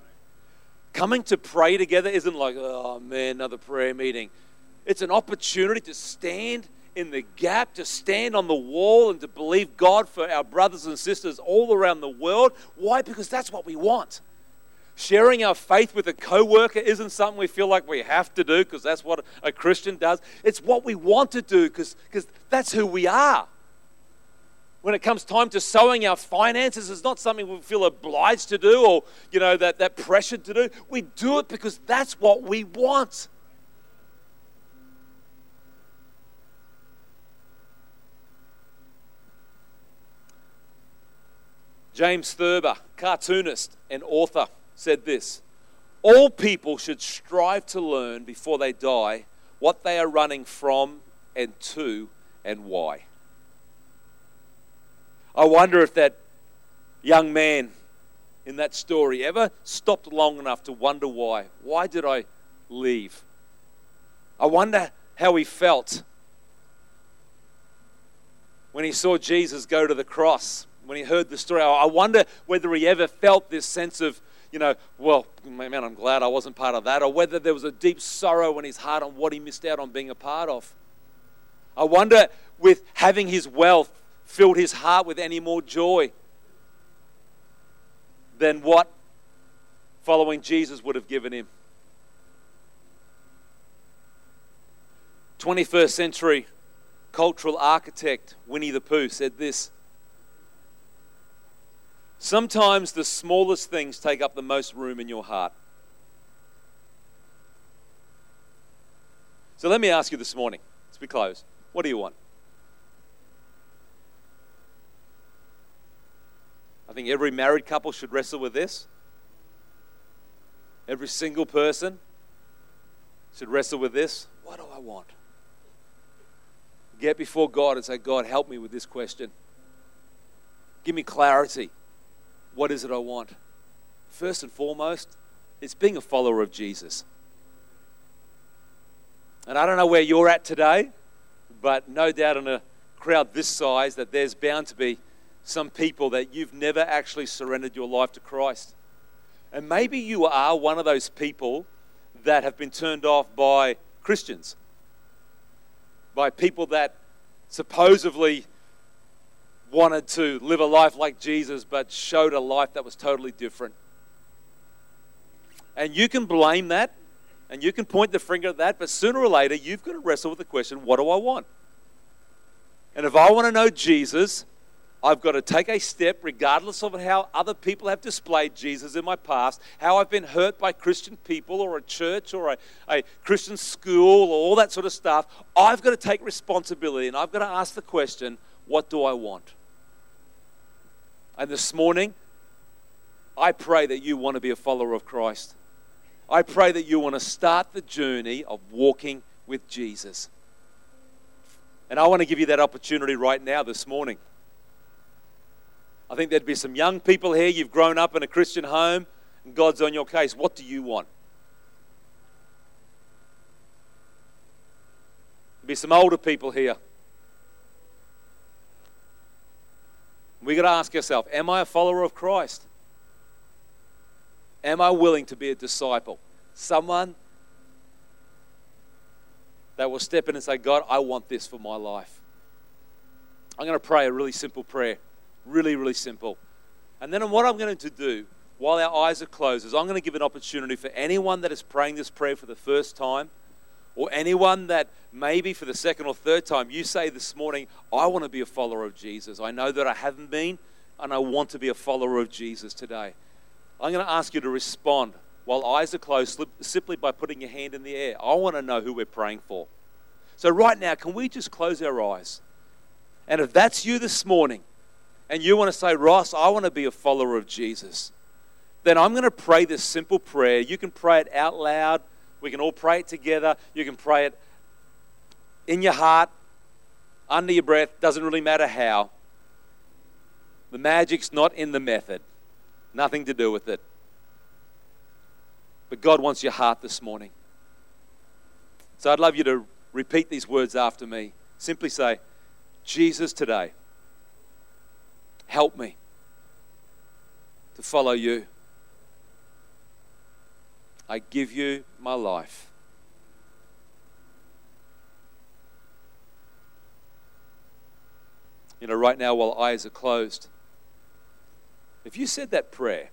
Coming 0.94 1.24
to 1.24 1.38
pray 1.38 1.78
together 1.78 2.10
isn't 2.10 2.36
like, 2.36 2.56
oh 2.58 3.00
man, 3.00 3.38
another 3.38 3.58
prayer 3.58 3.94
meeting. 3.94 4.30
It's 4.86 5.02
an 5.02 5.12
opportunity 5.12 5.80
to 5.82 5.94
stand 5.94 6.68
in 6.96 7.12
the 7.12 7.24
gap, 7.38 7.74
to 7.76 7.86
stand 7.86 8.36
on 8.36 8.48
the 8.48 8.56
wall 8.56 9.12
and 9.12 9.22
to 9.22 9.28
believe 9.28 9.78
God 9.78 10.10
for 10.10 10.30
our 10.30 10.44
brothers 10.44 10.86
and 10.86 11.00
sisters 11.00 11.40
all 11.40 11.74
around 11.74 12.02
the 12.02 12.10
world. 12.10 12.52
Why? 12.76 13.02
Because 13.02 13.30
that's 13.30 13.52
what 13.52 13.66
we 13.66 13.76
want. 13.76 14.20
Sharing 15.02 15.44
our 15.44 15.56
faith 15.56 15.96
with 15.96 16.06
a 16.06 16.14
coworker 16.14 16.78
isn't 16.78 17.10
something 17.10 17.36
we 17.36 17.48
feel 17.48 17.66
like 17.66 17.88
we 17.88 18.04
have 18.04 18.32
to 18.36 18.44
do 18.44 18.64
because 18.64 18.84
that's 18.84 19.04
what 19.04 19.26
a 19.42 19.52
Christian 19.52 19.98
does. 19.98 20.22
It's 20.44 20.62
what 20.62 20.86
we 20.86 20.94
want 20.94 21.32
to 21.32 21.42
do 21.42 21.68
because 21.68 21.96
that's 22.52 22.72
who 22.72 22.86
we 22.86 23.08
are. 23.08 23.48
When 24.84 24.94
it 24.94 25.00
comes 25.00 25.24
time 25.24 25.50
to 25.50 25.60
sowing 25.60 26.06
our 26.06 26.16
finances, 26.16 26.92
it's 26.92 27.04
not 27.04 27.18
something 27.18 27.50
we 27.50 27.62
feel 27.62 27.86
obliged 27.86 28.50
to 28.50 28.60
do 28.60 28.86
or, 28.86 29.04
you 29.32 29.40
know, 29.40 29.58
that, 29.58 29.80
that 29.80 29.96
pressure 29.96 30.38
to 30.38 30.54
do. 30.54 30.70
We 30.88 31.02
do 31.02 31.40
it 31.40 31.48
because 31.48 31.80
that's 31.88 32.20
what 32.20 32.44
we 32.44 32.64
want. 32.64 33.28
James 41.96 42.36
Thurber, 42.36 42.76
cartoonist 42.98 43.76
and 43.90 44.04
author, 44.06 44.46
said 44.82 45.06
this 45.06 45.42
All 46.02 46.30
people 46.30 46.78
should 46.78 47.02
strive 47.02 47.68
to 47.68 47.80
learn 47.80 48.24
before 48.24 48.58
they 48.58 48.74
die 48.74 49.26
what 49.60 49.84
they 49.84 50.00
are 50.00 50.08
running 50.08 50.44
from 50.44 51.02
and 51.36 51.58
to 51.60 52.10
and 52.44 52.66
why. 52.66 53.04
I 55.36 55.46
wonder 55.46 55.82
if 55.82 55.94
that 55.94 56.18
young 57.04 57.32
man 57.32 57.70
in 58.46 58.56
that 58.56 58.74
story 58.74 59.24
ever 59.24 59.52
stopped 59.64 60.12
long 60.12 60.40
enough 60.40 60.64
to 60.64 60.72
wonder 60.72 61.08
why. 61.08 61.46
Why 61.62 61.86
did 61.86 62.04
I 62.04 62.26
leave? 62.68 63.22
I 64.40 64.48
wonder 64.48 64.90
how 65.16 65.36
he 65.36 65.44
felt 65.44 66.02
when 68.72 68.84
he 68.84 68.92
saw 68.92 69.20
Jesus 69.20 69.68
go 69.68 69.86
to 69.86 69.94
the 69.94 70.04
cross 70.04 70.66
when 70.86 70.98
he 70.98 71.04
heard 71.04 71.30
the 71.30 71.38
story. 71.38 71.62
I 71.62 71.86
wonder 71.86 72.26
whether 72.48 72.74
he 72.74 72.88
ever 72.88 73.08
felt 73.08 73.50
this 73.50 73.66
sense 73.66 74.02
of, 74.02 74.20
you 74.52 74.60
know, 74.60 74.76
well, 74.98 75.26
man, 75.46 75.84
I'm 75.84 75.96
glad 75.96 76.24
I 76.24 76.28
wasn't 76.28 76.56
part 76.56 76.76
of 76.76 76.84
that, 76.84 77.02
or 77.02 77.12
whether 77.12 77.40
there 77.40 77.54
was 77.54 77.64
a 77.64 77.72
deep 77.72 78.02
sorrow 78.02 78.60
in 78.60 78.66
his 78.66 78.78
heart 78.78 79.02
on 79.02 79.16
what 79.16 79.34
he 79.34 79.40
missed 79.40 79.66
out 79.66 79.80
on 79.80 79.92
being 79.92 80.10
a 80.10 80.16
part 80.16 80.50
of. 80.50 80.74
I 81.76 81.86
wonder 81.86 82.28
with 82.60 82.84
having 82.94 83.28
his 83.28 83.48
wealth 83.48 83.92
filled 84.26 84.58
his 84.58 84.74
heart 84.74 85.06
with 85.06 85.20
any 85.20 85.40
more 85.40 85.62
joy 85.62 86.12
than 88.38 88.62
what 88.62 88.88
following 90.04 90.42
Jesus 90.42 90.84
would 90.84 90.96
have 90.96 91.08
given 91.08 91.32
him. 91.32 91.48
21st 95.40 95.90
century 95.90 96.48
cultural 97.12 97.58
architect 97.58 98.36
Winnie 98.46 98.70
the 98.72 98.80
Pooh 98.80 99.10
said 99.10 99.38
this 99.38 99.72
Sometimes 102.24 102.92
the 102.92 103.04
smallest 103.04 103.72
things 103.72 103.98
take 103.98 104.22
up 104.22 104.36
the 104.36 104.44
most 104.44 104.76
room 104.76 105.00
in 105.00 105.10
your 105.10 105.24
heart. 105.24 105.54
So 109.58 109.68
let 109.68 109.82
me 109.82 109.90
ask 109.90 110.12
you 110.12 110.20
this 110.20 110.36
morning, 110.36 110.60
as 110.94 111.02
we 111.02 111.08
close, 111.08 111.44
what 111.74 111.82
do 111.82 111.90
you 111.90 111.98
want? 111.98 112.14
I 116.88 116.94
think 116.94 117.10
every 117.10 117.32
married 117.32 117.66
couple 117.66 117.92
should 117.92 118.12
wrestle 118.12 118.40
with 118.40 118.54
this. 118.54 118.86
Every 120.88 121.08
single 121.08 121.48
person 121.48 121.98
should 123.36 123.50
wrestle 123.50 123.80
with 123.80 123.94
this. 123.94 124.28
What 124.44 124.58
do 124.58 124.66
I 124.72 124.78
want? 124.78 125.08
Get 127.00 127.18
before 127.18 127.50
God 127.50 127.78
and 127.78 127.84
say, 127.84 127.98
God, 127.98 128.28
help 128.28 128.48
me 128.48 128.60
with 128.60 128.72
this 128.72 128.86
question. 128.86 129.32
Give 130.84 130.94
me 130.94 131.02
clarity. 131.02 131.72
What 132.56 132.72
is 132.72 132.84
it 132.84 132.92
I 132.92 132.98
want? 132.98 133.30
First 134.10 134.44
and 134.44 134.52
foremost, 134.52 135.10
it's 135.62 135.74
being 135.74 135.98
a 135.98 136.02
follower 136.02 136.42
of 136.42 136.52
Jesus. 136.52 137.04
And 139.48 139.58
I 139.58 139.66
don't 139.66 139.78
know 139.78 139.86
where 139.86 140.02
you're 140.02 140.30
at 140.30 140.44
today, 140.44 140.90
but 141.62 141.90
no 141.90 142.12
doubt 142.12 142.38
in 142.38 142.48
a 142.48 142.62
crowd 143.00 143.34
this 143.34 143.48
size 143.48 143.96
that 143.96 144.12
there's 144.12 144.34
bound 144.34 144.68
to 144.68 144.76
be 144.76 145.00
some 145.44 145.70
people 145.70 146.10
that 146.12 146.34
you've 146.34 146.54
never 146.54 146.82
actually 146.82 147.26
surrendered 147.26 147.76
your 147.76 147.88
life 147.88 148.12
to 148.14 148.20
Christ. 148.20 148.76
And 149.52 149.68
maybe 149.68 149.98
you 149.98 150.26
are 150.26 150.56
one 150.56 150.78
of 150.78 150.86
those 150.86 151.10
people 151.10 151.66
that 152.24 152.44
have 152.44 152.58
been 152.58 152.70
turned 152.70 153.06
off 153.06 153.26
by 153.36 153.78
Christians, 154.04 154.56
by 156.14 156.30
people 156.30 156.68
that 156.68 156.96
supposedly 157.50 158.46
wanted 159.72 160.08
to 160.10 160.40
live 160.40 160.60
a 160.60 160.66
life 160.66 160.96
like 160.98 161.20
Jesus, 161.20 161.64
but 161.64 161.92
showed 161.92 162.34
a 162.34 162.40
life 162.40 162.74
that 162.74 162.86
was 162.86 162.96
totally 162.96 163.32
different. 163.32 163.74
And 165.76 165.96
you 165.96 166.10
can 166.10 166.26
blame 166.26 166.68
that 166.70 166.94
and 167.50 167.64
you 167.64 167.74
can 167.74 167.86
point 167.86 168.12
the 168.12 168.20
finger 168.20 168.50
at 168.50 168.58
that, 168.58 168.80
but 168.80 168.90
sooner 168.90 169.20
or 169.20 169.28
later, 169.28 169.56
you've 169.56 169.84
got 169.84 169.92
to 169.92 170.00
wrestle 170.00 170.32
with 170.32 170.40
the 170.40 170.46
question 170.46 170.86
what 170.86 170.98
do 170.98 171.10
I 171.10 171.18
want? 171.18 171.46
And 172.96 173.06
if 173.06 173.16
I 173.16 173.32
want 173.32 173.46
to 173.46 173.52
know 173.52 173.70
Jesus, 173.70 174.46
I've 175.04 175.20
got 175.20 175.32
to 175.32 175.42
take 175.42 175.68
a 175.68 175.80
step, 175.80 176.20
regardless 176.22 176.84
of 176.84 177.00
how 177.00 177.30
other 177.34 177.54
people 177.54 177.88
have 177.88 178.02
displayed 178.02 178.56
Jesus 178.56 178.96
in 178.96 179.04
my 179.04 179.16
past, 179.16 179.60
how 179.80 179.98
I've 179.98 180.10
been 180.10 180.24
hurt 180.24 180.60
by 180.60 180.72
Christian 180.72 181.18
people 181.18 181.60
or 181.60 181.78
a 181.78 181.82
church 181.82 182.34
or 182.34 182.52
a, 182.52 182.58
a 182.88 183.04
Christian 183.24 183.58
school 183.58 184.30
or 184.30 184.36
all 184.36 184.56
that 184.58 184.72
sort 184.72 184.86
of 184.86 184.94
stuff. 184.94 185.26
I've 185.58 185.82
got 185.82 185.90
to 185.90 185.98
take 185.98 186.24
responsibility 186.24 187.08
and 187.08 187.18
I've 187.18 187.32
got 187.32 187.40
to 187.40 187.48
ask 187.48 187.74
the 187.74 187.82
question 187.82 188.38
what 188.68 188.90
do 188.90 189.04
I 189.04 189.14
want? 189.14 189.54
And 191.42 191.50
this 191.50 191.74
morning, 191.74 192.14
I 193.36 193.52
pray 193.52 193.88
that 193.88 194.04
you 194.04 194.16
want 194.16 194.36
to 194.36 194.40
be 194.40 194.52
a 194.52 194.56
follower 194.56 194.94
of 194.94 195.06
Christ. 195.06 195.56
I 196.30 196.44
pray 196.44 196.72
that 196.72 196.84
you 196.84 197.00
want 197.00 197.16
to 197.16 197.20
start 197.20 197.74
the 197.74 197.82
journey 197.82 198.44
of 198.44 198.60
walking 198.70 199.24
with 199.48 199.68
Jesus. 199.68 200.30
And 201.90 202.00
I 202.00 202.06
want 202.06 202.20
to 202.20 202.28
give 202.28 202.40
you 202.40 202.46
that 202.46 202.60
opportunity 202.60 203.16
right 203.16 203.44
now 203.44 203.64
this 203.64 203.88
morning. 203.88 204.20
I 206.12 206.16
think 206.16 206.30
there'd 206.30 206.46
be 206.46 206.54
some 206.54 206.76
young 206.76 207.00
people 207.00 207.34
here. 207.34 207.48
You've 207.48 207.72
grown 207.72 207.98
up 207.98 208.16
in 208.16 208.22
a 208.22 208.28
Christian 208.28 208.64
home, 208.64 209.08
and 209.44 209.56
God's 209.56 209.82
on 209.82 209.96
your 209.96 210.06
case. 210.06 210.36
What 210.36 210.56
do 210.56 210.64
you 210.64 210.84
want? 210.84 211.08
There'd 215.62 215.70
be 215.70 215.74
some 215.74 215.92
older 215.92 216.18
people 216.18 216.52
here. 216.52 216.76
We 220.44 220.56
got 220.56 220.64
to 220.64 220.70
ask 220.70 220.96
ourselves 220.96 221.28
Am 221.32 221.50
I 221.50 221.62
a 221.62 221.66
follower 221.66 222.04
of 222.04 222.14
Christ? 222.14 222.64
Am 224.64 224.80
I 224.80 224.90
willing 224.92 225.26
to 225.26 225.36
be 225.36 225.50
a 225.50 225.56
disciple? 225.56 226.20
Someone 226.54 227.16
that 229.78 229.90
will 229.90 230.00
step 230.00 230.30
in 230.30 230.36
and 230.36 230.44
say, 230.44 230.58
God, 230.58 230.84
I 230.88 231.00
want 231.00 231.28
this 231.28 231.48
for 231.48 231.60
my 231.60 231.76
life. 231.76 232.20
I'm 233.58 233.66
going 233.66 233.80
to 233.80 233.86
pray 233.86 234.06
a 234.06 234.12
really 234.12 234.32
simple 234.32 234.64
prayer. 234.64 234.98
Really, 235.46 235.76
really 235.76 235.94
simple. 235.94 236.38
And 237.00 237.12
then 237.12 237.28
what 237.32 237.46
I'm 237.46 237.58
going 237.58 237.76
to 237.76 237.90
do 237.90 238.26
while 238.60 238.78
our 238.78 239.08
eyes 239.08 239.24
are 239.24 239.28
closed 239.28 239.66
is 239.66 239.74
I'm 239.74 239.86
going 239.86 239.96
to 239.96 240.06
give 240.06 240.14
an 240.14 240.22
opportunity 240.22 240.76
for 240.76 240.90
anyone 240.90 241.42
that 241.42 241.52
is 241.52 241.64
praying 241.64 241.96
this 241.96 242.12
prayer 242.12 242.36
for 242.36 242.46
the 242.46 242.56
first 242.56 242.96
time 242.96 243.32
or 243.96 244.10
anyone 244.12 244.68
that 244.68 244.88
maybe 245.12 245.54
for 245.54 245.66
the 245.66 245.74
second 245.74 246.06
or 246.06 246.14
third 246.14 246.46
time 246.46 246.72
you 246.72 246.84
say 246.84 247.10
this 247.10 247.36
morning, 247.36 247.68
I 247.92 248.06
want 248.08 248.24
to 248.24 248.30
be 248.30 248.42
a 248.42 248.46
follower 248.46 248.86
of 248.86 248.96
Jesus. 248.96 249.40
I 249.40 249.52
know 249.52 249.72
that 249.72 249.88
I 249.88 249.94
haven't 249.94 250.32
been, 250.32 250.58
and 251.00 251.14
I 251.14 251.18
want 251.18 251.50
to 251.52 251.60
be 251.60 251.70
a 251.70 251.74
follower 251.74 252.20
of 252.20 252.30
Jesus 252.30 252.74
today. 252.74 253.14
I'm 253.80 253.92
going 253.92 254.06
to 254.06 254.12
ask 254.12 254.34
you 254.34 254.42
to 254.42 254.50
respond 254.50 255.14
while 255.46 255.66
eyes 255.66 255.94
are 255.94 256.00
closed 256.00 256.44
simply 256.60 256.96
by 256.96 257.12
putting 257.12 257.42
your 257.42 257.50
hand 257.50 257.74
in 257.74 257.84
the 257.84 257.96
air. 257.96 258.16
I 258.22 258.36
want 258.36 258.56
to 258.56 258.62
know 258.62 258.82
who 258.82 258.94
we're 258.94 259.06
praying 259.06 259.40
for. 259.48 259.68
So, 260.38 260.50
right 260.50 260.80
now, 260.80 260.96
can 260.96 261.14
we 261.14 261.30
just 261.30 261.52
close 261.52 261.82
our 261.82 262.02
eyes? 262.02 262.42
And 263.28 263.42
if 263.42 263.52
that's 263.54 263.86
you 263.86 264.00
this 264.00 264.26
morning, 264.26 264.62
and 265.30 265.42
you 265.42 265.56
want 265.56 265.70
to 265.70 265.78
say, 265.78 265.96
Ross, 265.96 266.34
I 266.34 266.50
want 266.50 266.66
to 266.66 266.72
be 266.72 266.86
a 266.86 266.92
follower 266.92 267.38
of 267.38 267.48
Jesus, 267.48 268.12
then 268.84 268.98
I'm 268.98 269.12
going 269.12 269.24
to 269.24 269.32
pray 269.32 269.66
this 269.66 269.84
simple 269.84 270.20
prayer. 270.20 270.60
You 270.60 270.78
can 270.78 270.92
pray 270.92 271.22
it 271.22 271.34
out 271.34 271.56
loud 271.56 272.02
we 272.42 272.50
can 272.50 272.60
all 272.60 272.72
pray 272.72 273.00
it 273.00 273.08
together. 273.08 273.56
You 273.74 273.86
can 273.86 273.96
pray 273.96 274.26
it 274.26 274.38
in 275.68 275.82
your 275.82 275.94
heart, 275.94 276.30
under 277.30 277.54
your 277.54 277.64
breath, 277.64 277.90
doesn't 278.02 278.24
really 278.24 278.42
matter 278.42 278.68
how. 278.68 279.10
The 280.72 280.78
magic's 280.78 281.32
not 281.34 281.54
in 281.54 281.72
the 281.72 281.80
method, 281.80 282.22
nothing 282.94 283.26
to 283.26 283.34
do 283.34 283.52
with 283.52 283.68
it. 283.68 283.82
But 285.90 286.02
God 286.02 286.22
wants 286.22 286.44
your 286.44 286.54
heart 286.54 286.82
this 286.82 287.02
morning. 287.02 287.32
So 288.98 289.12
I'd 289.12 289.20
love 289.20 289.36
you 289.36 289.44
to 289.44 289.66
repeat 289.92 290.30
these 290.30 290.48
words 290.48 290.76
after 290.76 291.06
me. 291.06 291.34
Simply 291.58 291.90
say, 291.90 292.20
Jesus, 292.86 293.34
today, 293.34 293.72
help 295.48 295.78
me 295.78 295.96
to 297.76 297.82
follow 297.82 298.14
you. 298.14 298.46
I 301.10 301.20
give 301.20 301.52
you 301.52 301.84
my 302.00 302.14
life. 302.14 302.71
You 308.82 308.88
know, 308.88 308.96
right 308.96 309.18
now, 309.18 309.36
while 309.36 309.54
eyes 309.60 309.86
are 309.86 309.92
closed, 309.92 310.48
if 312.04 312.18
you 312.18 312.26
said 312.26 312.50
that 312.50 312.72
prayer, 312.72 313.12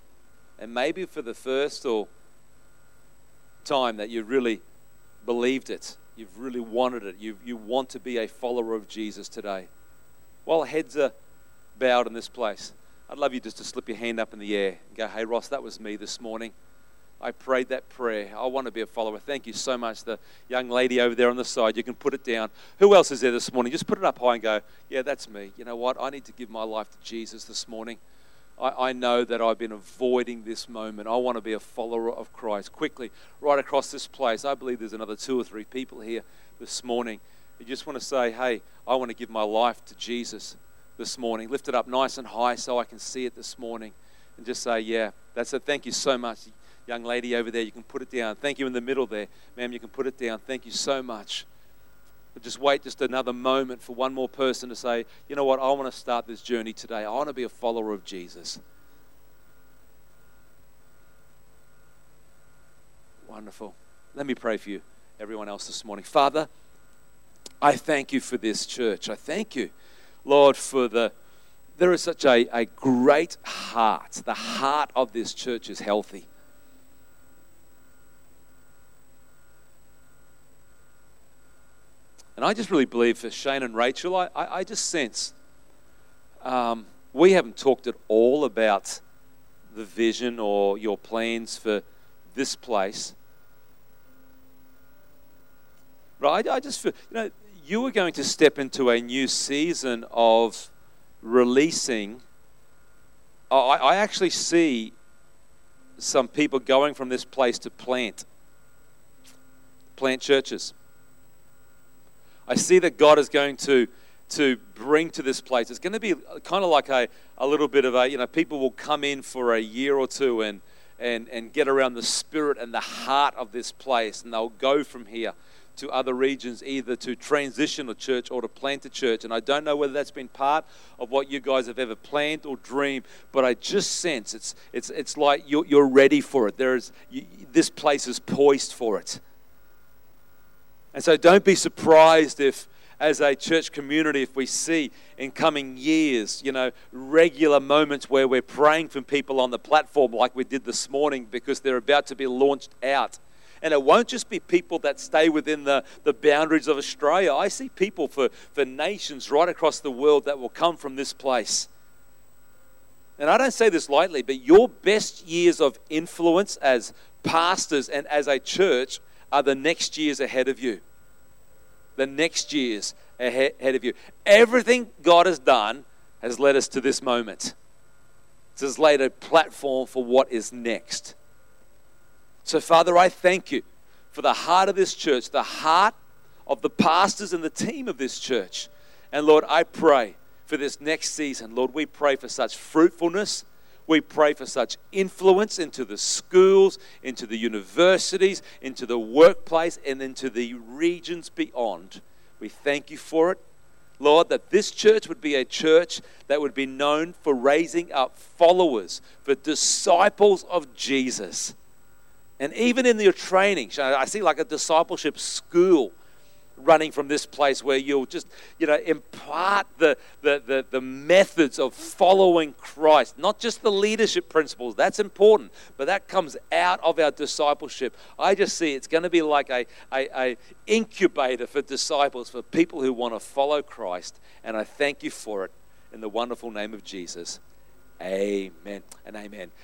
and 0.59 0.73
maybe 0.73 1.05
for 1.05 1.21
the 1.21 1.35
first 1.35 1.85
or 1.85 2.09
time 3.67 3.99
that 3.99 4.09
you 4.09 4.25
really 4.25 4.63
believed 5.27 5.69
it, 5.69 5.97
you've 6.17 6.39
really 6.39 6.59
wanted 6.59 7.05
it, 7.05 7.17
you, 7.21 7.37
you 7.45 7.55
want 7.55 7.91
to 7.91 8.01
be 8.01 8.17
a 8.17 8.27
follower 8.27 8.75
of 8.75 8.89
Jesus 8.89 9.29
today, 9.29 9.67
while 10.47 10.63
heads 10.63 10.97
are 10.97 11.13
bowed 11.79 12.07
in 12.07 12.15
this 12.15 12.29
place, 12.29 12.73
I'd 13.11 13.19
love 13.19 13.35
you 13.35 13.41
just 13.41 13.59
to 13.59 13.65
slip 13.65 13.89
your 13.89 13.99
hand 13.99 14.19
up 14.19 14.33
in 14.33 14.39
the 14.39 14.57
air 14.57 14.79
and 14.89 14.97
go, 14.97 15.07
Hey, 15.07 15.27
Ross, 15.27 15.49
that 15.49 15.63
was 15.63 15.79
me 15.79 15.97
this 15.97 16.19
morning. 16.19 16.53
I 17.21 17.33
prayed 17.33 17.69
that 17.71 17.89
prayer. 17.89 18.33
I 18.37 18.47
want 18.47 18.67
to 18.67 18.71
be 18.71 18.81
a 18.81 18.87
follower. 18.87 19.19
Thank 19.19 19.47
you 19.47 19.53
so 19.53 19.77
much. 19.77 20.05
The 20.05 20.19
young 20.49 20.69
lady 20.69 21.01
over 21.01 21.17
there 21.17 21.31
on 21.31 21.37
the 21.37 21.45
side, 21.45 21.77
you 21.77 21.83
can 21.83 21.95
put 21.95 22.15
it 22.15 22.23
down. 22.23 22.51
Who 22.79 22.95
else 22.95 23.11
is 23.11 23.21
there 23.21 23.33
this 23.33 23.53
morning? 23.53 23.73
Just 23.73 23.89
put 23.89 23.99
it 23.99 24.05
up 24.05 24.19
high 24.19 24.35
and 24.35 24.43
go, 24.43 24.61
Yeah, 24.89 25.03
that's 25.03 25.29
me. 25.29 25.51
You 25.57 25.65
know 25.65 25.75
what? 25.75 25.97
I 26.01 26.11
need 26.11 26.25
to 26.27 26.33
give 26.33 26.49
my 26.49 26.63
life 26.63 26.89
to 26.91 26.97
Jesus 27.03 27.45
this 27.45 27.67
morning. 27.67 27.99
I, 28.61 28.91
I 28.91 28.93
know 28.93 29.25
that 29.25 29.41
I've 29.41 29.59
been 29.59 29.73
avoiding 29.73 30.45
this 30.45 30.69
moment. 30.69 31.09
I 31.09 31.17
want 31.17 31.37
to 31.37 31.41
be 31.41 31.55
a 31.55 31.61
follower 31.61 32.13
of 32.13 32.33
Christ. 32.33 32.73
Quickly, 32.73 33.11
right 33.41 33.59
across 33.59 33.91
this 33.91 34.07
place, 34.07 34.45
I 34.45 34.55
believe 34.55 34.79
there's 34.79 34.93
another 34.93 35.17
two 35.17 35.41
or 35.41 35.45
three 35.45 35.65
people 35.65 36.01
here 36.01 36.23
this 36.61 36.85
morning. 36.85 37.19
You 37.59 37.67
just 37.67 37.85
want 37.85 37.99
to 37.99 38.05
say, 38.05 38.31
Hey, 38.31 38.61
I 38.87 38.95
want 38.95 39.11
to 39.11 39.17
give 39.17 39.29
my 39.29 39.43
life 39.43 39.85
to 39.87 39.97
Jesus 39.97 40.55
this 40.97 41.19
morning. 41.19 41.51
Lift 41.51 41.69
it 41.69 41.75
up 41.75 41.89
nice 41.89 42.17
and 42.17 42.29
high 42.29 42.55
so 42.55 42.79
I 42.79 42.85
can 42.85 43.01
see 43.01 43.27
it 43.27 43.35
this 43.35 43.59
morning. 43.59 43.91
And 44.37 44.47
just 44.47 44.63
say, 44.63 44.79
Yeah, 44.79 45.11
that's 45.35 45.53
it. 45.53 45.65
Thank 45.65 45.85
you 45.85 45.91
so 45.91 46.17
much 46.17 46.47
young 46.89 47.05
lady 47.05 47.37
over 47.37 47.51
there, 47.51 47.63
you 47.63 47.71
can 47.71 47.83
put 47.83 48.01
it 48.01 48.11
down. 48.11 48.35
Thank 48.35 48.59
you 48.59 48.67
in 48.67 48.73
the 48.73 48.81
middle 48.81 49.07
there, 49.07 49.29
ma'am, 49.57 49.73
you 49.73 49.79
can 49.79 49.91
put 49.91 50.07
it 50.07 50.19
down. 50.19 50.39
Thank 50.39 50.65
you 50.65 50.73
so 50.73 51.03
much. 51.03 51.45
But 52.33 52.43
just 52.43 52.59
wait 52.59 52.83
just 52.83 53.03
another 53.03 53.33
moment 53.33 53.83
for 53.83 53.95
one 53.95 54.15
more 54.15 54.29
person 54.29 54.69
to 54.71 54.77
say, 54.77 55.05
you 55.29 55.37
know 55.37 55.45
what, 55.45 55.61
I 55.61 55.69
want 55.69 55.93
to 55.93 55.97
start 55.97 56.27
this 56.27 56.41
journey 56.41 56.73
today. 56.73 57.05
I 57.05 57.11
want 57.11 57.29
to 57.29 57.35
be 57.35 57.43
a 57.43 57.49
follower 57.49 57.93
of 57.93 58.05
Jesus. 58.05 58.59
Wonderful. 63.29 63.75
Let 64.15 64.27
me 64.27 64.35
pray 64.35 64.57
for 64.57 64.71
you, 64.71 64.81
everyone 65.21 65.49
else 65.49 65.67
this 65.67 65.85
morning. 65.85 66.05
Father, 66.05 66.49
I 67.61 67.77
thank 67.77 68.13
you 68.13 68.21
for 68.21 68.39
this 68.39 68.65
church. 68.65 69.11
I 69.11 69.15
thank 69.15 69.55
you, 69.55 69.71
Lord, 70.25 70.57
for 70.57 70.89
the 70.89 71.13
there 71.77 71.93
is 71.93 72.03
such 72.03 72.25
a, 72.25 72.49
a 72.53 72.65
great 72.65 73.37
heart. 73.45 74.23
The 74.25 74.35
heart 74.35 74.91
of 74.97 75.13
this 75.13 75.33
church 75.33 75.71
is 75.71 75.79
healthy. 75.79 76.27
And 82.39 82.45
I 82.45 82.55
just 82.55 82.71
really 82.71 82.85
believe 82.85 83.19
for 83.19 83.33
Shane 83.33 83.65
and 83.65 83.75
Rachel, 83.75 84.15
I, 84.15 84.29
I, 84.33 84.59
I 84.59 84.63
just 84.63 84.91
sense 84.91 85.35
um, 86.45 86.87
we 87.13 87.33
haven't 87.33 87.57
talked 87.57 87.89
at 87.89 87.97
all 88.07 88.45
about 88.45 89.01
the 89.75 89.85
vision 89.85 90.39
or 90.39 90.79
your 90.79 90.97
plans 90.97 91.59
for 91.59 91.83
this 92.37 92.55
place. 92.55 93.17
Right? 96.21 96.47
I 96.47 96.61
just 96.61 96.81
feel, 96.81 96.93
you 97.11 97.15
know, 97.17 97.31
you 97.67 97.85
are 97.87 97.91
going 97.91 98.13
to 98.13 98.23
step 98.23 98.57
into 98.57 98.89
a 98.91 99.01
new 99.01 99.27
season 99.27 100.05
of 100.13 100.71
releasing. 101.23 102.21
I, 103.51 103.57
I 103.57 103.97
actually 103.97 104.31
see 104.31 104.93
some 105.99 106.29
people 106.29 106.61
going 106.61 106.95
from 106.95 107.09
this 107.09 107.25
place 107.25 107.59
to 107.59 107.71
plant, 107.71 108.27
plant 109.97 110.23
churches. 110.23 110.73
I 112.49 112.55
see 112.55 112.79
that 112.81 112.97
God 112.97 113.19
is 113.19 113.29
going 113.29 113.57
to 113.59 113.87
to 114.31 114.57
bring 114.75 115.11
to 115.11 115.23
this 115.23 115.41
place. 115.41 115.71
It's 115.71 115.79
going 115.79 115.93
to 115.93 116.01
be 116.01 116.15
kind 116.45 116.65
of 116.65 116.71
like 116.71 116.89
a, 116.89 117.09
a 117.39 117.47
little 117.47 117.69
bit 117.69 117.85
of 117.85 117.95
a, 117.95 118.09
you 118.09 118.19
know, 118.19 118.27
people 118.27 118.59
will 118.61 118.71
come 118.71 119.05
in 119.05 119.23
for 119.23 119.55
a 119.55 119.59
year 119.59 119.97
or 119.97 120.07
two 120.07 120.43
and, 120.43 120.61
and, 120.99 121.29
and 121.31 121.53
get 121.53 121.69
around 121.69 121.95
the 121.95 122.03
spirit 122.03 122.59
and 122.59 122.73
the 122.75 122.81
heart 122.81 123.35
of 123.37 123.53
this 123.53 123.73
place, 123.73 124.23
and 124.23 124.33
they'll 124.33 124.51
go 124.51 124.85
from 124.85 125.07
here 125.07 125.33
to 125.77 125.89
other 125.91 126.13
regions 126.13 126.63
either 126.65 126.97
to 126.97 127.15
transition 127.15 127.89
a 127.89 127.95
church 127.95 128.31
or 128.31 128.43
to 128.43 128.49
plant 128.49 128.85
a 128.85 128.91
church. 128.91 129.25
And 129.25 129.33
I 129.33 129.39
don't 129.41 129.65
know 129.65 129.77
whether 129.77 129.93
that's 129.93 130.11
been 130.11 130.29
part 130.29 130.65
of 130.99 131.11
what 131.11 131.31
you 131.31 131.39
guys 131.39 131.69
have 131.69 131.79
ever 131.79 131.95
planned 131.95 132.45
or 132.45 132.57
dreamed, 132.57 133.07
but 133.31 133.45
I 133.45 133.55
just 133.55 133.93
sense 133.93 134.35
it's, 134.35 134.57
it's, 134.73 134.91
it's 134.91 135.17
like 135.17 135.45
you're, 135.47 135.65
you're 135.67 135.89
ready 135.89 136.21
for 136.21 136.49
it. 136.49 136.57
There 136.57 136.75
is, 136.75 136.93
you, 137.11 137.25
this 137.53 137.71
place 137.71 138.09
is 138.09 138.19
poised 138.19 138.73
for 138.73 138.99
it. 138.99 139.21
And 140.95 141.05
so 141.05 141.17
don't 141.17 141.45
be 141.45 141.55
surprised 141.55 142.41
if, 142.41 142.67
as 142.99 143.21
a 143.21 143.35
church 143.35 143.71
community, 143.73 144.23
if 144.23 144.35
we 144.35 144.47
see 144.47 144.91
in 145.17 145.31
coming 145.31 145.77
years, 145.77 146.43
you 146.45 146.53
know, 146.53 146.73
regular 146.93 147.61
moments 147.61 148.11
where 148.11 148.27
we're 148.27 148.43
praying 148.43 148.89
for 148.89 149.03
people 149.03 149.41
on 149.41 149.51
the 149.51 149.59
platform 149.59 150.13
like 150.13 150.35
we 150.35 150.45
did 150.45 150.65
this 150.65 150.91
morning 150.91 151.27
because 151.31 151.61
they're 151.61 151.77
about 151.77 152.07
to 152.07 152.17
be 152.17 152.27
launched 152.27 152.71
out. 152.83 153.19
And 153.63 153.75
it 153.75 153.83
won't 153.83 154.09
just 154.09 154.29
be 154.29 154.39
people 154.41 154.79
that 154.81 155.01
stay 155.01 155.29
within 155.29 155.65
the, 155.65 155.85
the 156.05 156.13
boundaries 156.13 156.69
of 156.69 156.77
Australia. 156.77 157.35
I 157.35 157.49
see 157.49 157.69
people 157.69 158.09
for, 158.09 158.29
for 158.53 158.65
nations 158.65 159.31
right 159.31 159.49
across 159.49 159.81
the 159.81 159.91
world 159.91 160.25
that 160.27 160.39
will 160.39 160.49
come 160.49 160.77
from 160.77 160.97
this 160.97 161.13
place. 161.13 161.69
And 163.19 163.29
I 163.29 163.37
don't 163.37 163.53
say 163.53 163.69
this 163.69 163.89
lightly, 163.89 164.23
but 164.23 164.43
your 164.43 164.69
best 164.69 165.27
years 165.27 165.61
of 165.61 165.79
influence 165.91 166.57
as 166.59 166.93
pastors 167.25 167.89
and 167.89 168.07
as 168.07 168.29
a 168.29 168.39
church 168.39 169.01
are 169.31 169.43
the 169.43 169.55
next 169.55 169.99
years 169.99 170.21
ahead 170.21 170.49
of 170.49 170.59
you. 170.59 170.81
The 171.97 172.07
next 172.07 172.53
years 172.53 172.95
ahead 173.19 173.75
of 173.75 173.85
you. 173.85 173.93
Everything 174.25 174.89
God 175.03 175.27
has 175.27 175.39
done 175.39 175.85
has 176.23 176.39
led 176.39 176.57
us 176.57 176.69
to 176.69 176.81
this 176.81 177.03
moment. 177.03 177.55
This 178.55 178.63
has 178.63 178.79
laid 178.79 179.01
a 179.01 179.11
platform 179.11 179.87
for 179.87 180.05
what 180.05 180.31
is 180.33 180.53
next. 180.53 181.15
So, 182.45 182.61
Father, 182.61 182.97
I 182.97 183.09
thank 183.09 183.53
you 183.53 183.63
for 184.11 184.23
the 184.23 184.33
heart 184.33 184.69
of 184.69 184.75
this 184.75 184.95
church, 184.95 185.31
the 185.31 185.43
heart 185.43 185.95
of 186.47 186.63
the 186.63 186.71
pastors 186.71 187.33
and 187.33 187.45
the 187.45 187.51
team 187.51 187.89
of 187.89 187.99
this 187.99 188.19
church. 188.19 188.69
And 189.13 189.27
Lord, 189.27 189.45
I 189.49 189.63
pray 189.63 190.17
for 190.47 190.57
this 190.57 190.81
next 190.81 191.11
season. 191.11 191.55
Lord, 191.55 191.75
we 191.75 191.87
pray 191.87 192.17
for 192.17 192.29
such 192.29 192.57
fruitfulness 192.57 193.45
we 193.89 194.01
pray 194.01 194.35
for 194.35 194.47
such 194.47 194.77
influence 194.93 195.59
into 195.59 195.85
the 195.85 195.99
schools, 195.99 196.79
into 197.03 197.27
the 197.27 197.39
universities, 197.39 198.43
into 198.61 198.87
the 198.87 198.99
workplace, 198.99 199.79
and 199.85 200.01
into 200.01 200.31
the 200.31 200.55
regions 200.55 201.31
beyond. 201.31 202.01
We 202.39 202.49
thank 202.49 202.91
you 202.91 202.99
for 202.99 203.33
it. 203.33 203.39
Lord, 203.99 204.29
that 204.29 204.51
this 204.51 204.71
church 204.71 205.09
would 205.09 205.21
be 205.21 205.35
a 205.35 205.45
church 205.45 206.01
that 206.29 206.41
would 206.41 206.55
be 206.55 206.67
known 206.67 207.15
for 207.15 207.35
raising 207.35 207.93
up 207.93 208.17
followers, 208.17 209.01
for 209.23 209.35
disciples 209.35 210.45
of 210.45 210.73
Jesus. 210.77 211.55
And 212.39 212.53
even 212.53 212.87
in 212.87 213.01
your 213.01 213.13
training, 213.13 213.73
I 213.79 214.05
see 214.05 214.23
like 214.23 214.39
a 214.39 214.45
discipleship 214.45 215.19
school 215.19 215.93
running 216.59 216.93
from 216.93 217.09
this 217.09 217.27
place 217.27 217.63
where 217.63 217.77
you'll 217.77 218.07
just, 218.07 218.27
you 218.59 218.67
know, 218.67 218.79
impart 218.85 219.67
the, 219.79 219.97
the, 220.23 220.43
the, 220.45 220.65
the, 220.71 220.81
methods 220.81 221.59
of 221.59 221.75
following 221.75 222.53
Christ, 222.55 223.19
not 223.19 223.39
just 223.39 223.63
the 223.63 223.73
leadership 223.73 224.29
principles. 224.29 224.75
That's 224.75 224.99
important, 224.99 225.53
but 225.77 225.87
that 225.87 226.09
comes 226.09 226.37
out 226.53 226.81
of 226.83 226.99
our 226.99 227.11
discipleship. 227.11 227.97
I 228.19 228.35
just 228.35 228.57
see 228.57 228.75
it's 228.75 228.87
going 228.87 229.05
to 229.05 229.11
be 229.11 229.23
like 229.23 229.51
a, 229.51 229.67
a, 229.93 230.09
a 230.17 230.37
incubator 230.67 231.47
for 231.47 231.63
disciples, 231.63 232.29
for 232.29 232.43
people 232.43 232.83
who 232.83 232.93
want 232.93 233.15
to 233.15 233.21
follow 233.21 233.63
Christ. 233.63 234.21
And 234.45 234.57
I 234.57 234.65
thank 234.65 235.03
you 235.03 235.11
for 235.11 235.45
it 235.45 235.53
in 235.93 236.01
the 236.01 236.09
wonderful 236.09 236.51
name 236.51 236.75
of 236.75 236.85
Jesus. 236.85 237.41
Amen 238.01 238.83
and 239.05 239.17
amen. 239.17 239.51